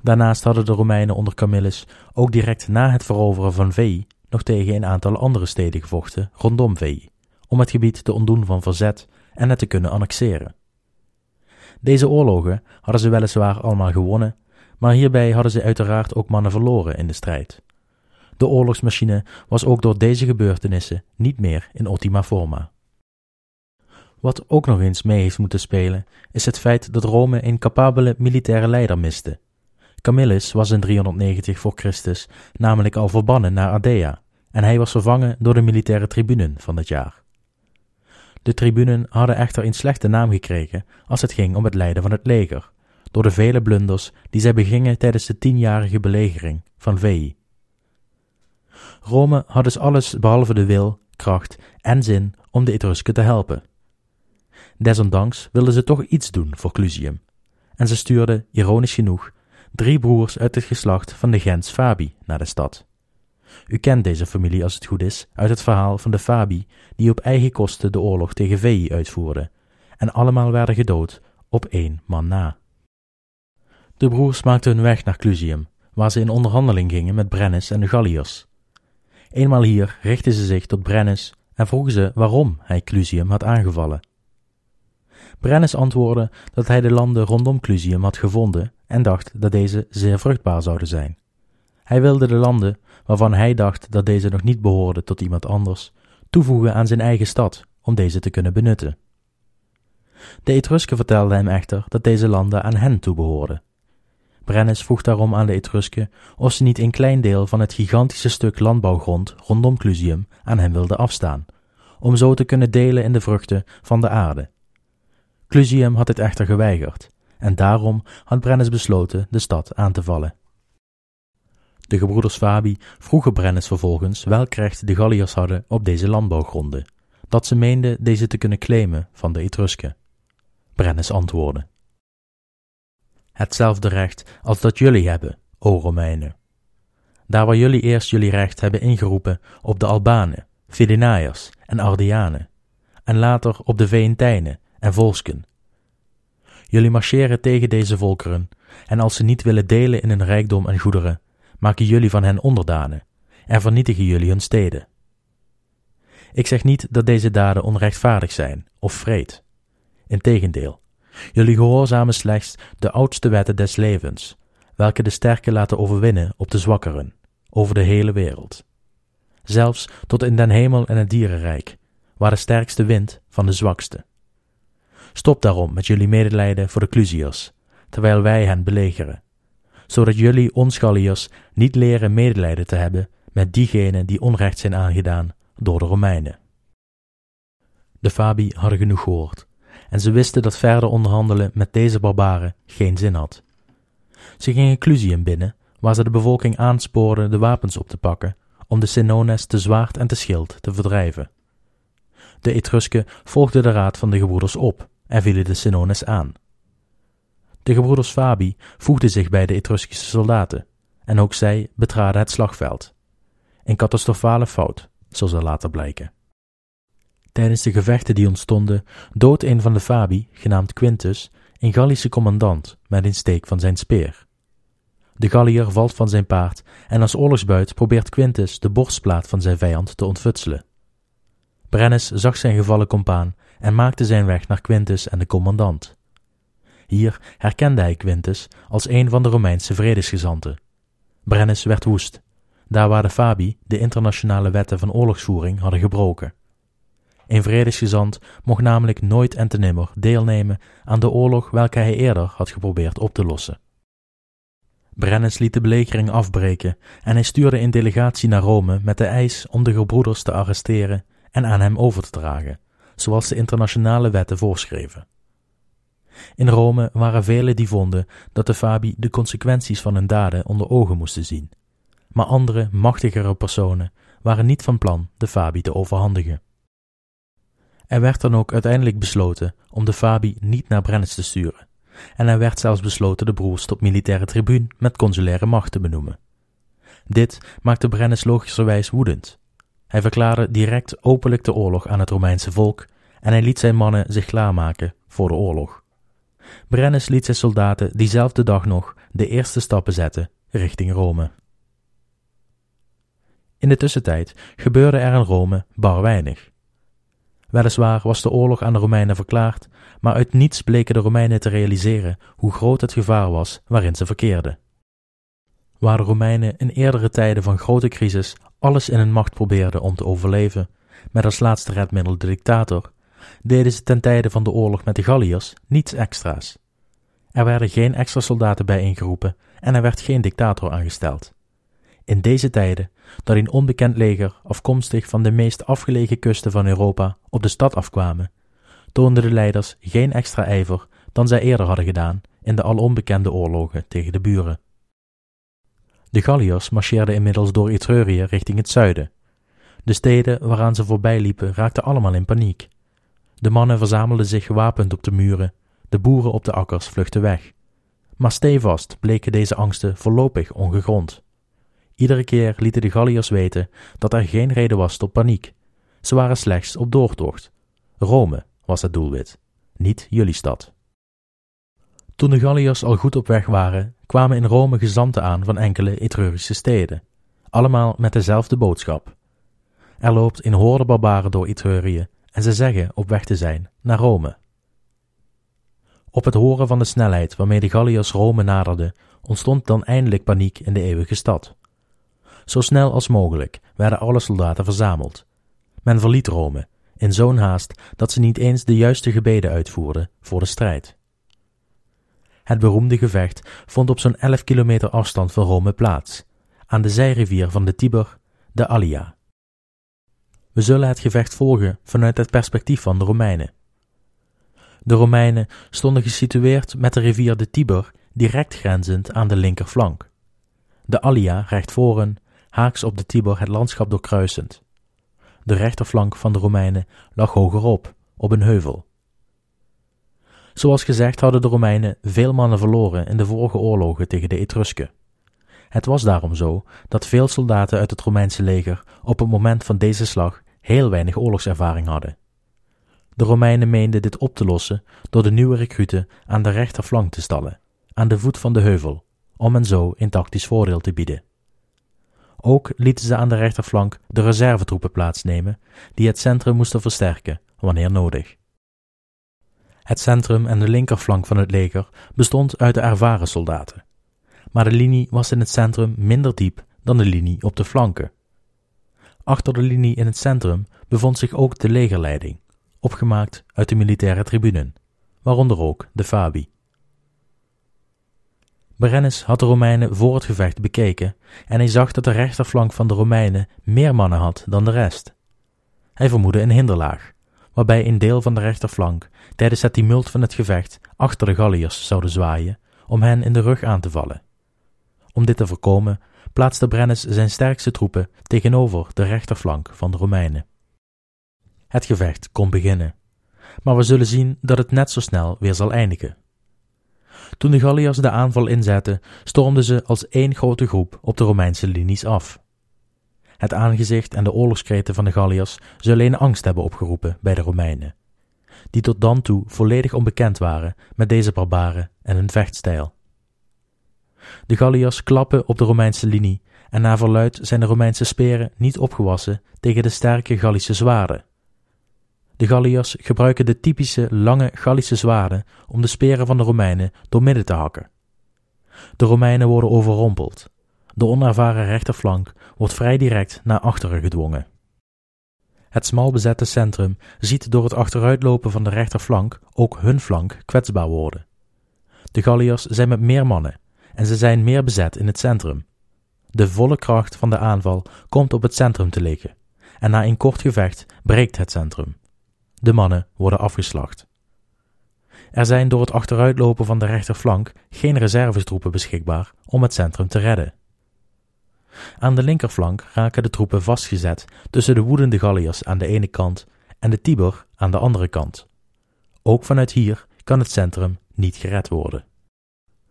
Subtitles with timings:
[0.02, 4.74] Daarnaast hadden de Romeinen onder Camillus ook direct na het veroveren van Veii nog tegen
[4.74, 7.08] een aantal andere steden gevochten rondom Veii,
[7.48, 10.54] om het gebied te ontdoen van verzet en het te kunnen annexeren.
[11.80, 14.36] Deze oorlogen hadden ze weliswaar allemaal gewonnen,
[14.78, 17.62] maar hierbij hadden ze uiteraard ook mannen verloren in de strijd.
[18.36, 22.70] De oorlogsmachine was ook door deze gebeurtenissen niet meer in optima forma.
[24.20, 28.14] Wat ook nog eens mee heeft moeten spelen, is het feit dat Rome een capabele
[28.18, 29.38] militaire leider miste.
[30.00, 35.36] Camillus was in 390 voor Christus namelijk al verbannen naar Ardea, en hij was vervangen
[35.38, 37.22] door de militaire tribunen van dat jaar.
[38.42, 42.10] De tribunen hadden echter een slechte naam gekregen als het ging om het leiden van
[42.10, 42.70] het leger,
[43.10, 47.36] door de vele blunders die zij begingen tijdens de tienjarige belegering van Veii.
[49.06, 53.62] Rome had dus alles behalve de wil, kracht en zin om de Etrusken te helpen.
[54.78, 57.20] Desondanks wilden ze toch iets doen voor Clusium,
[57.74, 59.30] en ze stuurden, ironisch genoeg,
[59.72, 62.86] drie broers uit het geslacht van de Gens Fabi naar de stad.
[63.66, 67.10] U kent deze familie als het goed is uit het verhaal van de Fabi die
[67.10, 69.50] op eigen kosten de oorlog tegen Veii uitvoerden,
[69.96, 72.56] en allemaal werden gedood op één man na.
[73.96, 77.80] De broers maakten hun weg naar Clusium, waar ze in onderhandeling gingen met Brennus en
[77.80, 78.46] de Galliërs.
[79.34, 84.00] Eenmaal hier richtten ze zich tot Brennus en vroegen ze waarom hij Clusium had aangevallen.
[85.38, 90.18] Brennus antwoordde dat hij de landen rondom Clusium had gevonden en dacht dat deze zeer
[90.18, 91.18] vruchtbaar zouden zijn.
[91.84, 95.92] Hij wilde de landen, waarvan hij dacht dat deze nog niet behoorden tot iemand anders,
[96.30, 98.96] toevoegen aan zijn eigen stad, om deze te kunnen benutten.
[100.42, 103.62] De Etrusken vertelden hem echter dat deze landen aan hen toebehoorden.
[104.44, 108.28] Brennus vroeg daarom aan de Etrusken of ze niet een klein deel van het gigantische
[108.28, 111.46] stuk landbouwgrond rondom Clusium aan hem wilden afstaan,
[111.98, 114.50] om zo te kunnen delen in de vruchten van de aarde.
[115.48, 120.34] Clusium had dit echter geweigerd, en daarom had Brennus besloten de stad aan te vallen.
[121.80, 126.84] De gebroeders Fabi vroegen Brennus vervolgens welk recht de Galliërs hadden op deze landbouwgronden,
[127.28, 129.96] dat ze meenden deze te kunnen claimen van de Etrusken.
[130.74, 131.66] Brennus antwoordde:
[133.34, 136.36] Hetzelfde recht als dat jullie hebben, o Romeinen.
[137.26, 142.48] Daar waar jullie eerst jullie recht hebben ingeroepen op de Albanen, Fidenaaiers en Ardianen,
[143.04, 145.44] en later op de Veentijnen en Volsken.
[146.66, 148.48] Jullie marcheren tegen deze volkeren,
[148.86, 151.20] en als ze niet willen delen in hun rijkdom en goederen,
[151.58, 153.02] maken jullie van hen onderdanen
[153.46, 154.88] en vernietigen jullie hun steden.
[156.32, 159.42] Ik zeg niet dat deze daden onrechtvaardig zijn of vreed.
[160.06, 160.80] Integendeel,
[161.32, 164.36] jullie gehoorzamen slechts de oudste wetten des levens,
[164.74, 167.14] welke de sterke laten overwinnen op de zwakkeren,
[167.50, 168.64] over de hele wereld.
[169.42, 171.76] Zelfs tot in den hemel en het dierenrijk,
[172.16, 174.04] waar de sterkste wint van de zwakste.
[175.12, 177.52] Stop daarom met jullie medelijden voor de Clusiërs,
[177.88, 179.22] terwijl wij hen belegeren,
[179.86, 185.34] zodat jullie ons Galliërs niet leren medelijden te hebben met diegenen die onrecht zijn aangedaan
[185.56, 186.38] door de Romeinen.
[188.00, 189.46] De Fabi hadden genoeg gehoord,
[189.94, 193.42] en ze wisten dat verder onderhandelen met deze barbaren geen zin had.
[194.38, 198.80] Ze gingen Clusium binnen, waar ze de bevolking aanspoorden de wapens op te pakken, om
[198.80, 201.30] de Senones te zwaard en te schild te verdrijven.
[202.40, 206.32] De Etrusken volgden de raad van de gebroeders op en vielen de Senones aan.
[207.62, 210.66] De gebroeders Fabi voegden zich bij de Etruskische soldaten,
[211.04, 212.94] en ook zij betraden het slagveld.
[213.64, 216.12] Een catastrofale fout, zal zal later blijken.
[217.34, 222.78] Tijdens de gevechten die ontstonden, doodt een van de Fabi, genaamd Quintus, een Gallische commandant
[222.88, 224.26] met een steek van zijn speer.
[225.16, 229.58] De Gallier valt van zijn paard en als oorlogsbuit probeert Quintus de borstplaat van zijn
[229.58, 230.64] vijand te ontfutselen.
[231.68, 235.96] Brennus zag zijn gevallen compaan en maakte zijn weg naar Quintus en de commandant.
[236.86, 240.60] Hier herkende hij Quintus als een van de Romeinse vredesgezanten.
[241.24, 242.22] Brennus werd woest,
[242.68, 246.34] daar waar de Fabi de internationale wetten van oorlogsvoering hadden gebroken.
[247.26, 252.32] Een vredesgezant mocht namelijk nooit en te nimmer deelnemen aan de oorlog welke hij eerder
[252.36, 253.58] had geprobeerd op te lossen.
[254.94, 259.46] Brennus liet de belegering afbreken en hij stuurde een delegatie naar Rome met de eis
[259.48, 262.60] om de gebroeders te arresteren en aan hem over te dragen,
[262.94, 265.06] zoals de internationale wetten voorschreven.
[266.34, 270.70] In Rome waren velen die vonden dat de Fabi de consequenties van hun daden onder
[270.70, 271.50] ogen moesten zien.
[272.08, 276.42] Maar andere, machtigere personen waren niet van plan de Fabi te overhandigen.
[277.94, 281.66] Er werd dan ook uiteindelijk besloten om de Fabi niet naar Brennus te sturen,
[282.16, 286.18] en er werd zelfs besloten de broers tot militaire tribuun met consulaire macht te benoemen.
[287.06, 289.38] Dit maakte Brennus logischerwijs woedend.
[289.86, 292.86] Hij verklaarde direct openlijk de oorlog aan het Romeinse volk
[293.20, 295.82] en hij liet zijn mannen zich klaarmaken voor de oorlog.
[296.68, 301.30] Brennus liet zijn soldaten diezelfde dag nog de eerste stappen zetten richting Rome.
[303.58, 306.52] In de tussentijd gebeurde er in Rome bar weinig.
[307.54, 309.68] Weliswaar was de oorlog aan de Romeinen verklaard,
[310.00, 314.06] maar uit niets bleken de Romeinen te realiseren hoe groot het gevaar was waarin ze
[314.06, 314.58] verkeerden.
[315.78, 319.94] Waar de Romeinen in eerdere tijden van grote crisis alles in hun macht probeerden om
[319.94, 320.68] te overleven,
[321.10, 322.92] met als laatste redmiddel de dictator,
[323.42, 326.58] deden ze ten tijde van de oorlog met de Galliërs niets extra's.
[327.30, 331.32] Er werden geen extra soldaten bij ingeroepen en er werd geen dictator aangesteld.
[332.04, 332.90] In deze tijden,
[333.22, 337.74] dat een onbekend leger afkomstig van de meest afgelegen kusten van Europa op de stad
[337.74, 338.30] afkwamen,
[338.92, 343.32] toonden de leiders geen extra ijver dan zij eerder hadden gedaan in de al onbekende
[343.32, 344.60] oorlogen tegen de buren.
[346.10, 349.10] De Galliërs marcheerden inmiddels door Etrurië richting het zuiden.
[349.84, 352.68] De steden waaraan ze voorbij liepen raakten allemaal in paniek.
[353.34, 355.52] De mannen verzamelden zich gewapend op de muren,
[355.88, 357.52] de boeren op de akkers vluchtten weg.
[358.16, 361.23] Maar stevast bleken deze angsten voorlopig ongegrond.
[361.94, 365.54] Iedere keer lieten de Galliërs weten dat er geen reden was tot paniek.
[366.00, 367.52] Ze waren slechts op doortocht.
[367.98, 369.38] Rome was het doelwit,
[369.76, 370.72] niet jullie stad.
[372.16, 375.98] Toen de Galliërs al goed op weg waren, kwamen in Rome gezanten aan van enkele
[375.98, 377.02] Etrurische steden,
[377.50, 379.16] allemaal met dezelfde boodschap.
[379.98, 383.98] Er loopt een horde barbaren door Etrurië en ze zeggen op weg te zijn naar
[383.98, 384.36] Rome.
[386.10, 390.58] Op het horen van de snelheid waarmee de Galliërs Rome naderden, ontstond dan eindelijk paniek
[390.58, 391.56] in de eeuwige stad.
[392.44, 395.26] Zo snel als mogelijk werden alle soldaten verzameld.
[395.82, 400.40] Men verliet Rome, in zo'n haast dat ze niet eens de juiste gebeden uitvoerden voor
[400.40, 400.96] de strijd.
[402.44, 406.24] Het beroemde gevecht vond op zo'n 11 kilometer afstand van Rome plaats,
[406.66, 408.18] aan de zijrivier van de Tiber,
[408.52, 409.16] de Allia.
[410.52, 413.52] We zullen het gevecht volgen vanuit het perspectief van de Romeinen.
[414.80, 420.10] De Romeinen stonden gesitueerd met de rivier de Tiber direct grenzend aan de linkerflank.
[420.84, 422.16] De Allia recht voor hen,
[422.54, 424.62] haaks op de Tiber het landschap doorkruisend.
[425.42, 428.86] De rechterflank van de Romeinen lag hogerop, op een heuvel.
[430.52, 434.90] Zoals gezegd hadden de Romeinen veel mannen verloren in de vorige oorlogen tegen de Etrusken.
[435.68, 439.78] Het was daarom zo dat veel soldaten uit het Romeinse leger op het moment van
[439.78, 442.16] deze slag heel weinig oorlogservaring hadden.
[443.14, 447.22] De Romeinen meenden dit op te lossen door de nieuwe recruten aan de rechterflank te
[447.22, 447.60] stallen,
[447.92, 449.04] aan de voet van de heuvel,
[449.36, 451.22] om hen zo een tactisch voordeel te bieden.
[452.46, 455.58] Ook lieten ze aan de rechterflank de reservetroepen plaatsnemen,
[455.94, 458.36] die het centrum moesten versterken wanneer nodig.
[459.82, 463.84] Het centrum en de linkerflank van het leger bestond uit de ervaren soldaten,
[464.52, 468.12] maar de linie was in het centrum minder diep dan de linie op de flanken.
[469.22, 472.40] Achter de linie in het centrum bevond zich ook de legerleiding,
[472.80, 474.74] opgemaakt uit de militaire tribunen,
[475.22, 476.48] waaronder ook de Fabi.
[478.76, 482.86] Brennus had de Romeinen voor het gevecht bekeken en hij zag dat de rechterflank van
[482.86, 485.14] de Romeinen meer mannen had dan de rest.
[485.94, 487.12] Hij vermoedde een hinderlaag,
[487.52, 491.86] waarbij een deel van de rechterflank tijdens het tumult van het gevecht achter de Galliërs
[491.86, 494.22] zouden zwaaien om hen in de rug aan te vallen.
[495.12, 496.00] Om dit te voorkomen
[496.32, 500.46] plaatste Brennus zijn sterkste troepen tegenover de rechterflank van de Romeinen.
[501.68, 502.94] Het gevecht kon beginnen,
[503.62, 506.16] maar we zullen zien dat het net zo snel weer zal eindigen.
[507.38, 511.66] Toen de Galliërs de aanval inzetten, stormden ze als één grote groep op de Romeinse
[511.66, 512.42] linies af.
[513.36, 517.40] Het aangezicht en de oorlogskreten van de Galliërs zullen een angst hebben opgeroepen bij de
[517.40, 517.94] Romeinen,
[518.70, 522.94] die tot dan toe volledig onbekend waren met deze barbaren en hun vechtstijl.
[524.46, 528.78] De Galliërs klappen op de Romeinse linie en naar verluid zijn de Romeinse speren niet
[528.78, 531.24] opgewassen tegen de sterke Gallische zwaarden.
[532.36, 537.44] De Galliërs gebruiken de typische lange Gallische zwaarden om de speren van de Romeinen doormidden
[537.44, 537.90] te hakken.
[538.96, 540.50] De Romeinen worden overrompeld.
[540.94, 544.46] De onervaren rechterflank wordt vrij direct naar achteren gedwongen.
[545.68, 550.88] Het smal bezette centrum ziet door het achteruitlopen van de rechterflank ook hun flank kwetsbaar
[550.88, 551.26] worden.
[552.12, 553.60] De Galliërs zijn met meer mannen
[553.94, 555.66] en ze zijn meer bezet in het centrum.
[556.30, 559.36] De volle kracht van de aanval komt op het centrum te liggen
[559.78, 561.96] en na een kort gevecht breekt het centrum.
[562.64, 564.06] De mannen worden afgeslacht.
[565.30, 570.18] Er zijn door het achteruitlopen van de rechterflank geen reservetroepen beschikbaar om het centrum te
[570.18, 570.54] redden.
[571.98, 576.46] Aan de linkerflank raken de troepen vastgezet tussen de woedende Galliërs aan de ene kant
[576.78, 578.48] en de Tiber aan de andere kant.
[579.22, 582.04] Ook vanuit hier kan het centrum niet gered worden.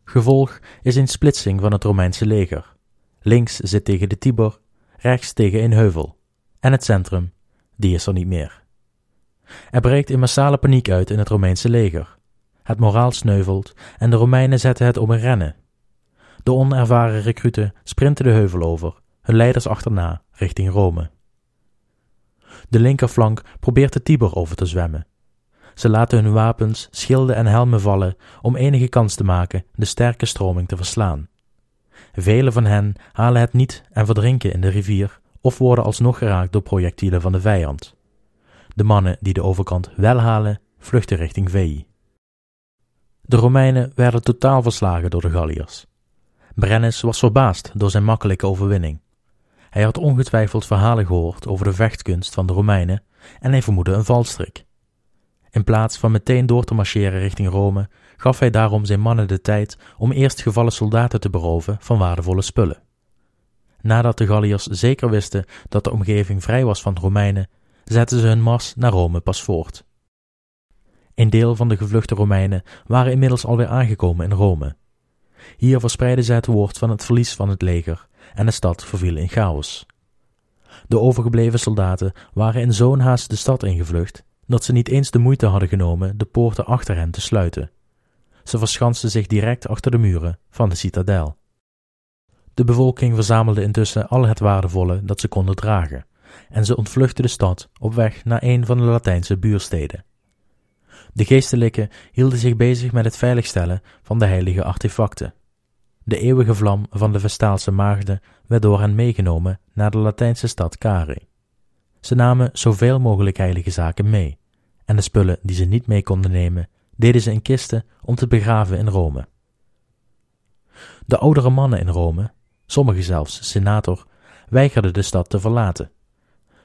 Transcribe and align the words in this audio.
Gevolg 0.03 0.59
is 0.81 0.95
een 0.95 1.07
splitsing 1.07 1.61
van 1.61 1.71
het 1.71 1.83
Romeinse 1.83 2.25
leger. 2.25 2.75
Links 3.21 3.55
zit 3.55 3.85
tegen 3.85 4.09
de 4.09 4.17
Tiber, 4.17 4.59
rechts 4.97 5.33
tegen 5.33 5.63
een 5.63 5.73
heuvel. 5.73 6.17
En 6.59 6.71
het 6.71 6.83
centrum, 6.83 7.33
die 7.75 7.93
is 7.93 8.05
er 8.05 8.13
niet 8.13 8.27
meer. 8.27 8.62
Er 9.71 9.81
breekt 9.81 10.09
een 10.09 10.19
massale 10.19 10.57
paniek 10.57 10.89
uit 10.89 11.09
in 11.09 11.17
het 11.17 11.29
Romeinse 11.29 11.69
leger. 11.69 12.17
Het 12.63 12.79
moraal 12.79 13.11
sneuvelt 13.11 13.73
en 13.97 14.09
de 14.09 14.15
Romeinen 14.15 14.59
zetten 14.59 14.85
het 14.85 14.97
op 14.97 15.09
een 15.09 15.19
rennen. 15.19 15.55
De 16.43 16.53
onervaren 16.53 17.21
recruten 17.21 17.73
sprinten 17.83 18.25
de 18.25 18.31
heuvel 18.31 18.61
over, 18.61 18.93
hun 19.21 19.35
leiders 19.35 19.67
achterna, 19.67 20.21
richting 20.31 20.69
Rome. 20.69 21.09
De 22.69 22.79
linkerflank 22.79 23.41
probeert 23.59 23.93
de 23.93 24.03
Tiber 24.03 24.35
over 24.35 24.55
te 24.55 24.65
zwemmen. 24.65 25.07
Ze 25.73 25.89
laten 25.89 26.23
hun 26.23 26.33
wapens, 26.33 26.87
schilden 26.91 27.35
en 27.35 27.45
helmen 27.45 27.81
vallen 27.81 28.15
om 28.41 28.55
enige 28.55 28.87
kans 28.87 29.15
te 29.15 29.23
maken 29.23 29.65
de 29.75 29.85
sterke 29.85 30.25
stroming 30.25 30.67
te 30.67 30.75
verslaan. 30.75 31.27
Velen 32.13 32.53
van 32.53 32.65
hen 32.65 32.95
halen 33.11 33.41
het 33.41 33.53
niet 33.53 33.83
en 33.91 34.05
verdrinken 34.05 34.53
in 34.53 34.61
de 34.61 34.69
rivier 34.69 35.19
of 35.41 35.57
worden 35.57 35.83
alsnog 35.83 36.17
geraakt 36.17 36.51
door 36.51 36.61
projectielen 36.61 37.21
van 37.21 37.31
de 37.31 37.41
vijand. 37.41 37.95
De 38.73 38.83
mannen 38.83 39.17
die 39.19 39.33
de 39.33 39.43
overkant 39.43 39.89
wel 39.95 40.19
halen, 40.19 40.59
vluchten 40.77 41.17
richting 41.17 41.51
Veii. 41.51 41.85
De 43.21 43.35
Romeinen 43.35 43.91
werden 43.95 44.21
totaal 44.21 44.61
verslagen 44.61 45.09
door 45.09 45.21
de 45.21 45.29
Galliërs. 45.29 45.85
Brennus 46.55 47.01
was 47.01 47.19
verbaasd 47.19 47.71
door 47.73 47.89
zijn 47.89 48.03
makkelijke 48.03 48.47
overwinning. 48.47 49.01
Hij 49.69 49.83
had 49.83 49.97
ongetwijfeld 49.97 50.65
verhalen 50.65 51.05
gehoord 51.05 51.47
over 51.47 51.65
de 51.65 51.73
vechtkunst 51.73 52.33
van 52.33 52.45
de 52.45 52.53
Romeinen 52.53 53.03
en 53.39 53.51
hij 53.51 53.61
vermoedde 53.61 53.91
een 53.91 54.05
valstrik. 54.05 54.65
In 55.49 55.63
plaats 55.63 55.97
van 55.97 56.11
meteen 56.11 56.45
door 56.45 56.63
te 56.63 56.73
marcheren 56.73 57.19
richting 57.19 57.49
Rome, 57.49 57.89
gaf 58.17 58.39
hij 58.39 58.49
daarom 58.49 58.85
zijn 58.85 58.99
mannen 58.99 59.27
de 59.27 59.41
tijd 59.41 59.77
om 59.97 60.11
eerst 60.11 60.41
gevallen 60.41 60.71
soldaten 60.71 61.19
te 61.19 61.29
beroven 61.29 61.77
van 61.79 61.97
waardevolle 61.97 62.41
spullen. 62.41 62.81
Nadat 63.81 64.17
de 64.17 64.25
Galliërs 64.27 64.65
zeker 64.65 65.09
wisten 65.09 65.45
dat 65.69 65.83
de 65.83 65.91
omgeving 65.91 66.43
vrij 66.43 66.65
was 66.65 66.81
van 66.81 66.97
Romeinen, 67.01 67.49
zetten 67.83 68.19
ze 68.19 68.27
hun 68.27 68.41
mars 68.41 68.73
naar 68.75 68.91
Rome 68.91 69.19
pas 69.19 69.43
voort. 69.43 69.85
Een 71.15 71.29
deel 71.29 71.55
van 71.55 71.67
de 71.67 71.77
gevluchte 71.77 72.15
Romeinen 72.15 72.63
waren 72.85 73.11
inmiddels 73.11 73.45
alweer 73.45 73.67
aangekomen 73.67 74.25
in 74.25 74.37
Rome. 74.37 74.75
Hier 75.57 75.79
verspreidden 75.79 76.25
zij 76.25 76.35
het 76.35 76.45
woord 76.45 76.77
van 76.77 76.89
het 76.89 77.05
verlies 77.05 77.33
van 77.33 77.49
het 77.49 77.61
leger 77.61 78.07
en 78.33 78.45
de 78.45 78.51
stad 78.51 78.85
verviel 78.85 79.17
in 79.17 79.29
chaos. 79.29 79.85
De 80.87 80.99
overgebleven 80.99 81.59
soldaten 81.59 82.13
waren 82.33 82.61
in 82.61 82.73
zo'n 82.73 82.99
haast 82.99 83.29
de 83.29 83.35
stad 83.35 83.63
ingevlucht 83.63 84.23
dat 84.47 84.63
ze 84.63 84.71
niet 84.71 84.89
eens 84.89 85.11
de 85.11 85.19
moeite 85.19 85.45
hadden 85.45 85.69
genomen 85.69 86.17
de 86.17 86.25
poorten 86.25 86.65
achter 86.65 86.95
hen 86.95 87.11
te 87.11 87.21
sluiten. 87.21 87.71
Ze 88.43 88.57
verschansten 88.57 89.09
zich 89.09 89.27
direct 89.27 89.67
achter 89.67 89.91
de 89.91 89.97
muren 89.97 90.39
van 90.49 90.69
de 90.69 90.75
citadel. 90.75 91.37
De 92.53 92.63
bevolking 92.63 93.15
verzamelde 93.15 93.61
intussen 93.61 94.07
al 94.07 94.27
het 94.27 94.39
waardevolle 94.39 95.03
dat 95.03 95.19
ze 95.19 95.27
konden 95.27 95.55
dragen, 95.55 96.05
en 96.49 96.65
ze 96.65 96.75
ontvluchtten 96.75 97.23
de 97.23 97.29
stad 97.29 97.69
op 97.79 97.93
weg 97.93 98.25
naar 98.25 98.43
een 98.43 98.65
van 98.65 98.77
de 98.77 98.83
Latijnse 98.83 99.37
buursteden. 99.37 100.05
De 101.13 101.25
geestelijken 101.25 101.89
hielden 102.11 102.37
zich 102.37 102.55
bezig 102.55 102.91
met 102.91 103.05
het 103.05 103.17
veiligstellen 103.17 103.81
van 104.01 104.19
de 104.19 104.25
heilige 104.25 104.63
artefacten. 104.63 105.33
De 106.03 106.19
eeuwige 106.19 106.55
vlam 106.55 106.85
van 106.89 107.11
de 107.11 107.19
Vestaalse 107.19 107.71
maagden 107.71 108.21
werd 108.47 108.61
door 108.61 108.79
hen 108.79 108.95
meegenomen 108.95 109.59
naar 109.73 109.91
de 109.91 109.97
Latijnse 109.97 110.47
stad 110.47 110.77
Cari. 110.77 111.27
Ze 111.99 112.15
namen 112.15 112.49
zoveel 112.53 112.99
mogelijk 112.99 113.37
heilige 113.37 113.71
zaken 113.71 114.09
mee, 114.09 114.37
en 114.85 114.95
de 114.95 115.01
spullen 115.01 115.39
die 115.41 115.55
ze 115.55 115.65
niet 115.65 115.87
mee 115.87 116.03
konden 116.03 116.31
nemen, 116.31 116.69
deden 116.95 117.21
ze 117.21 117.31
in 117.31 117.41
kisten 117.41 117.85
om 118.01 118.15
te 118.15 118.27
begraven 118.27 118.77
in 118.77 118.87
Rome. 118.87 119.27
De 121.05 121.17
oudere 121.17 121.49
mannen 121.49 121.79
in 121.79 121.87
Rome, 121.87 122.31
sommigen 122.65 123.03
zelfs 123.03 123.49
senator, 123.49 124.07
weigerden 124.49 124.93
de 124.93 125.01
stad 125.01 125.29
te 125.29 125.39
verlaten. 125.39 125.91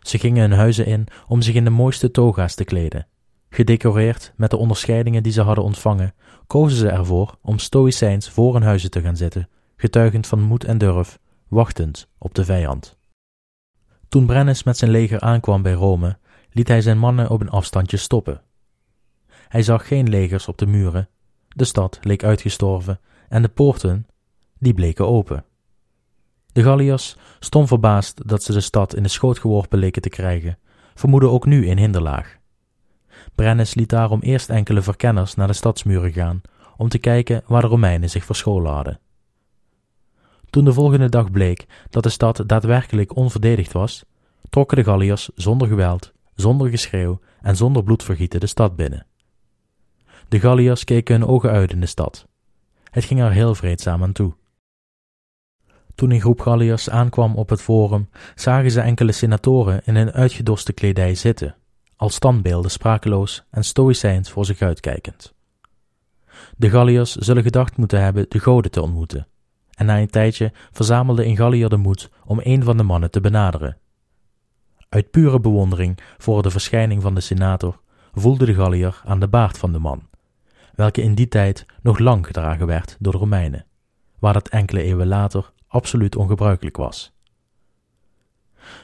Ze 0.09 0.19
gingen 0.19 0.41
hun 0.41 0.59
huizen 0.59 0.87
in 0.87 1.07
om 1.27 1.43
zich 1.43 1.55
in 1.55 1.65
de 1.65 1.71
mooiste 1.71 2.11
toga's 2.11 2.55
te 2.55 2.65
kleden. 2.65 3.07
Gedecoreerd 3.51 4.33
met 4.37 4.51
de 4.51 4.57
onderscheidingen 4.57 5.23
die 5.23 5.33
ze 5.33 5.43
hadden 5.43 5.65
ontvangen, 5.65 6.15
kozen 6.47 6.79
ze 6.79 6.89
ervoor 6.89 7.39
om 7.43 7.59
stoïcijns 7.59 8.31
voor 8.31 8.53
hun 8.53 8.63
huizen 8.63 8.91
te 8.91 9.01
gaan 9.01 9.17
zitten, 9.17 9.49
getuigend 9.77 10.27
van 10.27 10.41
moed 10.41 10.65
en 10.65 10.79
durf, 10.79 11.19
wachtend 11.49 12.09
op 12.19 12.35
de 12.35 12.45
vijand. 12.45 12.99
Toen 14.09 14.27
Brennus 14.27 14.63
met 14.63 14.77
zijn 14.77 14.91
leger 14.91 15.21
aankwam 15.21 15.63
bij 15.63 15.73
Rome, 15.73 16.19
liet 16.51 16.69
hij 16.69 16.81
zijn 16.81 16.99
mannen 16.99 17.31
op 17.31 17.41
een 17.41 17.51
afstandje 17.51 17.97
stoppen. 17.97 18.43
Hij 19.49 19.63
zag 19.63 19.87
geen 19.87 20.09
legers 20.09 20.49
op 20.49 20.59
de 20.59 20.67
muren, 20.67 21.09
de 21.49 21.65
stad 21.65 21.99
leek 22.03 22.25
uitgestorven 22.25 23.01
en 23.29 23.43
de 23.43 23.49
poorten, 23.49 24.07
die 24.59 24.75
bleken 24.75 25.07
open. 25.07 25.45
De 26.59 26.65
Galliërs, 26.65 27.17
stom 27.39 27.67
verbaasd 27.67 28.29
dat 28.29 28.43
ze 28.43 28.53
de 28.53 28.61
stad 28.61 28.95
in 28.95 29.03
de 29.03 29.09
schoot 29.09 29.39
geworpen 29.39 29.79
leken 29.79 30.03
te 30.03 30.09
krijgen, 30.09 30.59
vermoedden 30.95 31.31
ook 31.31 31.47
nu 31.47 31.71
een 31.71 31.79
hinderlaag. 31.79 32.37
Brennus 33.35 33.75
liet 33.75 33.89
daarom 33.89 34.21
eerst 34.21 34.51
enkele 34.51 34.83
verkenners 34.83 35.35
naar 35.35 35.47
de 35.47 35.53
stadsmuren 35.53 36.13
gaan 36.13 36.41
om 36.77 36.89
te 36.89 36.99
kijken 36.99 37.43
waar 37.47 37.61
de 37.61 37.67
Romeinen 37.67 38.11
zich 38.11 38.25
verscholen 38.25 38.73
hadden. 38.73 39.01
Toen 40.51 40.65
de 40.65 40.73
volgende 40.73 41.09
dag 41.09 41.31
bleek 41.31 41.67
dat 41.91 42.03
de 42.03 42.09
stad 42.09 42.43
daadwerkelijk 42.47 43.17
onverdedigd 43.17 43.73
was, 43.73 44.05
trokken 44.49 44.77
de 44.77 44.85
Galliërs 44.85 45.31
zonder 45.35 45.69
geweld, 45.69 46.13
zonder 46.35 46.69
geschreeuw 46.69 47.21
en 47.41 47.57
zonder 47.57 47.83
bloedvergieten 47.83 48.41
de 48.41 48.47
stad 48.47 48.77
binnen. 48.77 49.07
De 50.29 50.41
Galliërs 50.41 50.85
keken 50.85 51.21
hun 51.21 51.29
ogen 51.29 51.51
uit 51.51 51.73
in 51.73 51.81
de 51.81 51.87
stad. 51.87 52.27
Het 52.91 53.05
ging 53.05 53.21
er 53.21 53.33
heel 53.33 53.55
vreedzaam 53.55 54.03
aan 54.03 54.13
toe. 54.13 54.35
Toen 55.99 56.11
een 56.11 56.21
groep 56.21 56.41
Galliërs 56.41 56.91
aankwam 56.91 57.35
op 57.35 57.49
het 57.49 57.63
forum, 57.63 58.09
zagen 58.35 58.71
ze 58.71 58.81
enkele 58.81 59.13
senatoren 59.13 59.81
in 59.85 59.97
hun 59.97 60.13
uitgedoste 60.13 60.73
kledij 60.73 61.15
zitten, 61.15 61.57
als 61.97 62.15
standbeelden 62.15 62.71
sprakeloos 62.71 63.45
en 63.51 63.65
stoïcijns 63.65 64.31
voor 64.31 64.45
zich 64.45 64.61
uitkijkend. 64.61 65.35
De 66.57 66.71
Galliërs 66.71 67.15
zullen 67.15 67.43
gedacht 67.43 67.77
moeten 67.77 68.03
hebben 68.03 68.27
de 68.29 68.39
goden 68.39 68.71
te 68.71 68.83
ontmoeten, 68.83 69.27
en 69.75 69.87
na 69.87 69.99
een 69.99 70.11
tijdje 70.11 70.53
verzamelde 70.73 71.25
een 71.25 71.37
Galliër 71.37 71.69
de 71.69 71.77
moed 71.77 72.11
om 72.25 72.41
een 72.43 72.63
van 72.63 72.77
de 72.77 72.83
mannen 72.83 73.11
te 73.11 73.21
benaderen. 73.21 73.77
Uit 74.89 75.11
pure 75.11 75.41
bewondering 75.41 75.99
voor 76.19 76.43
de 76.43 76.51
verschijning 76.51 77.03
van 77.03 77.15
de 77.15 77.21
senator 77.21 77.81
voelde 78.13 78.45
de 78.45 78.55
Galliër 78.55 79.01
aan 79.05 79.21
de 79.21 79.29
baard 79.29 79.59
van 79.59 79.73
de 79.73 79.79
man, 79.79 80.09
welke 80.75 81.03
in 81.03 81.15
die 81.15 81.29
tijd 81.29 81.67
nog 81.83 81.99
lang 81.99 82.27
gedragen 82.27 82.67
werd 82.67 82.97
door 82.99 83.13
de 83.13 83.19
Romeinen, 83.19 83.67
waar 84.19 84.33
dat 84.33 84.49
enkele 84.49 84.83
eeuwen 84.83 85.07
later 85.07 85.53
absoluut 85.69 86.17
ongebruikelijk 86.17 86.77
was. 86.77 87.13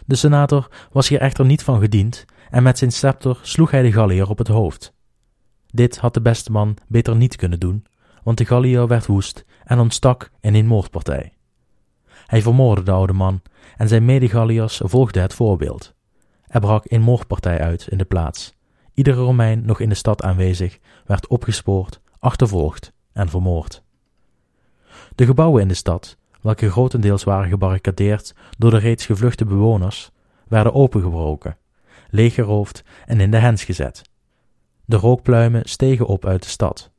De 0.07 0.15
senator 0.15 0.89
was 0.93 1.09
hier 1.09 1.21
echter 1.21 1.45
niet 1.45 1.63
van 1.63 1.81
gediend 1.81 2.25
en 2.51 2.63
met 2.63 2.79
zijn 2.79 2.93
scepter 2.93 3.39
sloeg 3.43 3.71
hij 3.71 3.83
de 3.83 3.93
Galliër 3.93 4.29
op 4.29 4.39
het 4.39 4.49
hoofd. 4.49 4.93
Dit 5.67 5.99
had 5.99 6.15
de 6.15 6.21
beste 6.21 6.53
man 6.53 6.77
beter 6.89 7.17
niet 7.17 7.37
kunnen 7.37 7.61
doen, 7.61 7.87
want 8.23 8.39
de 8.39 8.45
Galliër 8.45 8.87
werd 8.87 9.07
woest 9.07 9.45
en 9.65 9.79
ontstak 9.79 10.31
in 10.41 10.55
een 10.55 10.67
moordpartij. 10.67 11.33
Hij 12.27 12.43
vermoordde 12.43 12.85
de 12.85 12.91
oude 12.91 13.13
man 13.13 13.43
en 13.77 13.89
zijn 13.89 14.05
medegalliërs 14.05 14.81
volgden 14.85 15.23
het 15.23 15.35
voorbeeld. 15.35 15.95
Er 16.47 16.61
brak 16.61 16.85
een 16.91 17.03
moordpartij 17.03 17.61
uit 17.61 17.87
in 17.89 17.99
de 17.99 18.05
plaats. 18.05 18.55
Iedere 18.95 19.21
Romein 19.21 19.65
nog 19.65 19.81
in 19.81 19.89
de 19.89 19.95
stad 19.95 20.23
aanwezig 20.23 20.79
werd 21.07 21.27
opgespoord, 21.27 22.01
achtervolgd 22.19 22.93
en 23.13 23.29
vermoord. 23.29 23.83
De 25.15 25.27
gebouwen 25.27 25.63
in 25.63 25.69
de 25.69 25.75
stad, 25.75 26.17
welke 26.45 26.71
grotendeels 26.71 27.25
waren 27.25 27.49
gebarricadeerd 27.49 28.35
door 28.59 28.71
de 28.71 28.79
reeds 28.79 29.07
gevluchte 29.07 29.45
bewoners, 29.45 30.11
werden 30.49 30.75
opengebroken, 30.75 31.57
leeggeroofd 32.11 32.83
en 33.07 33.21
in 33.21 33.31
de 33.31 33.37
hens 33.37 33.65
gezet. 33.65 34.03
De 34.85 34.97
rookpluimen 34.97 35.63
stegen 35.65 36.07
op 36.07 36.27
uit 36.27 36.43
de 36.43 36.49
stad. 36.49 36.93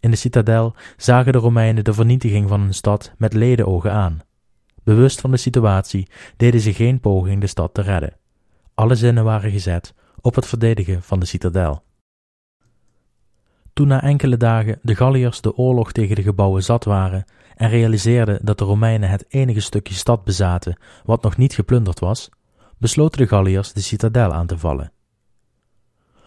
In 0.00 0.10
de 0.10 0.16
citadel 0.16 0.74
zagen 0.96 1.32
de 1.32 1.38
Romeinen 1.38 1.84
de 1.84 1.92
vernietiging 1.92 2.48
van 2.48 2.60
hun 2.60 2.74
stad 2.74 3.12
met 3.18 3.32
ledenogen 3.32 3.92
aan. 3.92 4.20
Bewust 4.82 5.20
van 5.20 5.30
de 5.30 5.36
situatie 5.36 6.08
deden 6.36 6.60
ze 6.60 6.72
geen 6.72 7.00
poging 7.00 7.40
de 7.40 7.46
stad 7.46 7.74
te 7.74 7.82
redden. 7.82 8.16
Alle 8.74 8.94
zinnen 8.94 9.24
waren 9.24 9.50
gezet 9.50 9.94
op 10.20 10.34
het 10.34 10.46
verdedigen 10.46 11.02
van 11.02 11.20
de 11.20 11.26
citadel. 11.26 11.82
Toen 13.72 13.88
na 13.88 14.02
enkele 14.02 14.36
dagen 14.36 14.78
de 14.82 14.94
Galliërs 14.94 15.40
de 15.40 15.56
oorlog 15.56 15.92
tegen 15.92 16.16
de 16.16 16.22
gebouwen 16.22 16.62
zat 16.62 16.84
waren 16.84 17.24
en 17.60 17.68
realiseerden 17.68 18.38
dat 18.42 18.58
de 18.58 18.64
Romeinen 18.64 19.10
het 19.10 19.24
enige 19.28 19.60
stukje 19.60 19.94
stad 19.94 20.24
bezaten 20.24 20.78
wat 21.04 21.22
nog 21.22 21.36
niet 21.36 21.54
geplunderd 21.54 21.98
was, 21.98 22.28
besloten 22.78 23.20
de 23.20 23.26
Galliërs 23.26 23.72
de 23.72 23.80
citadel 23.80 24.32
aan 24.32 24.46
te 24.46 24.58
vallen. 24.58 24.92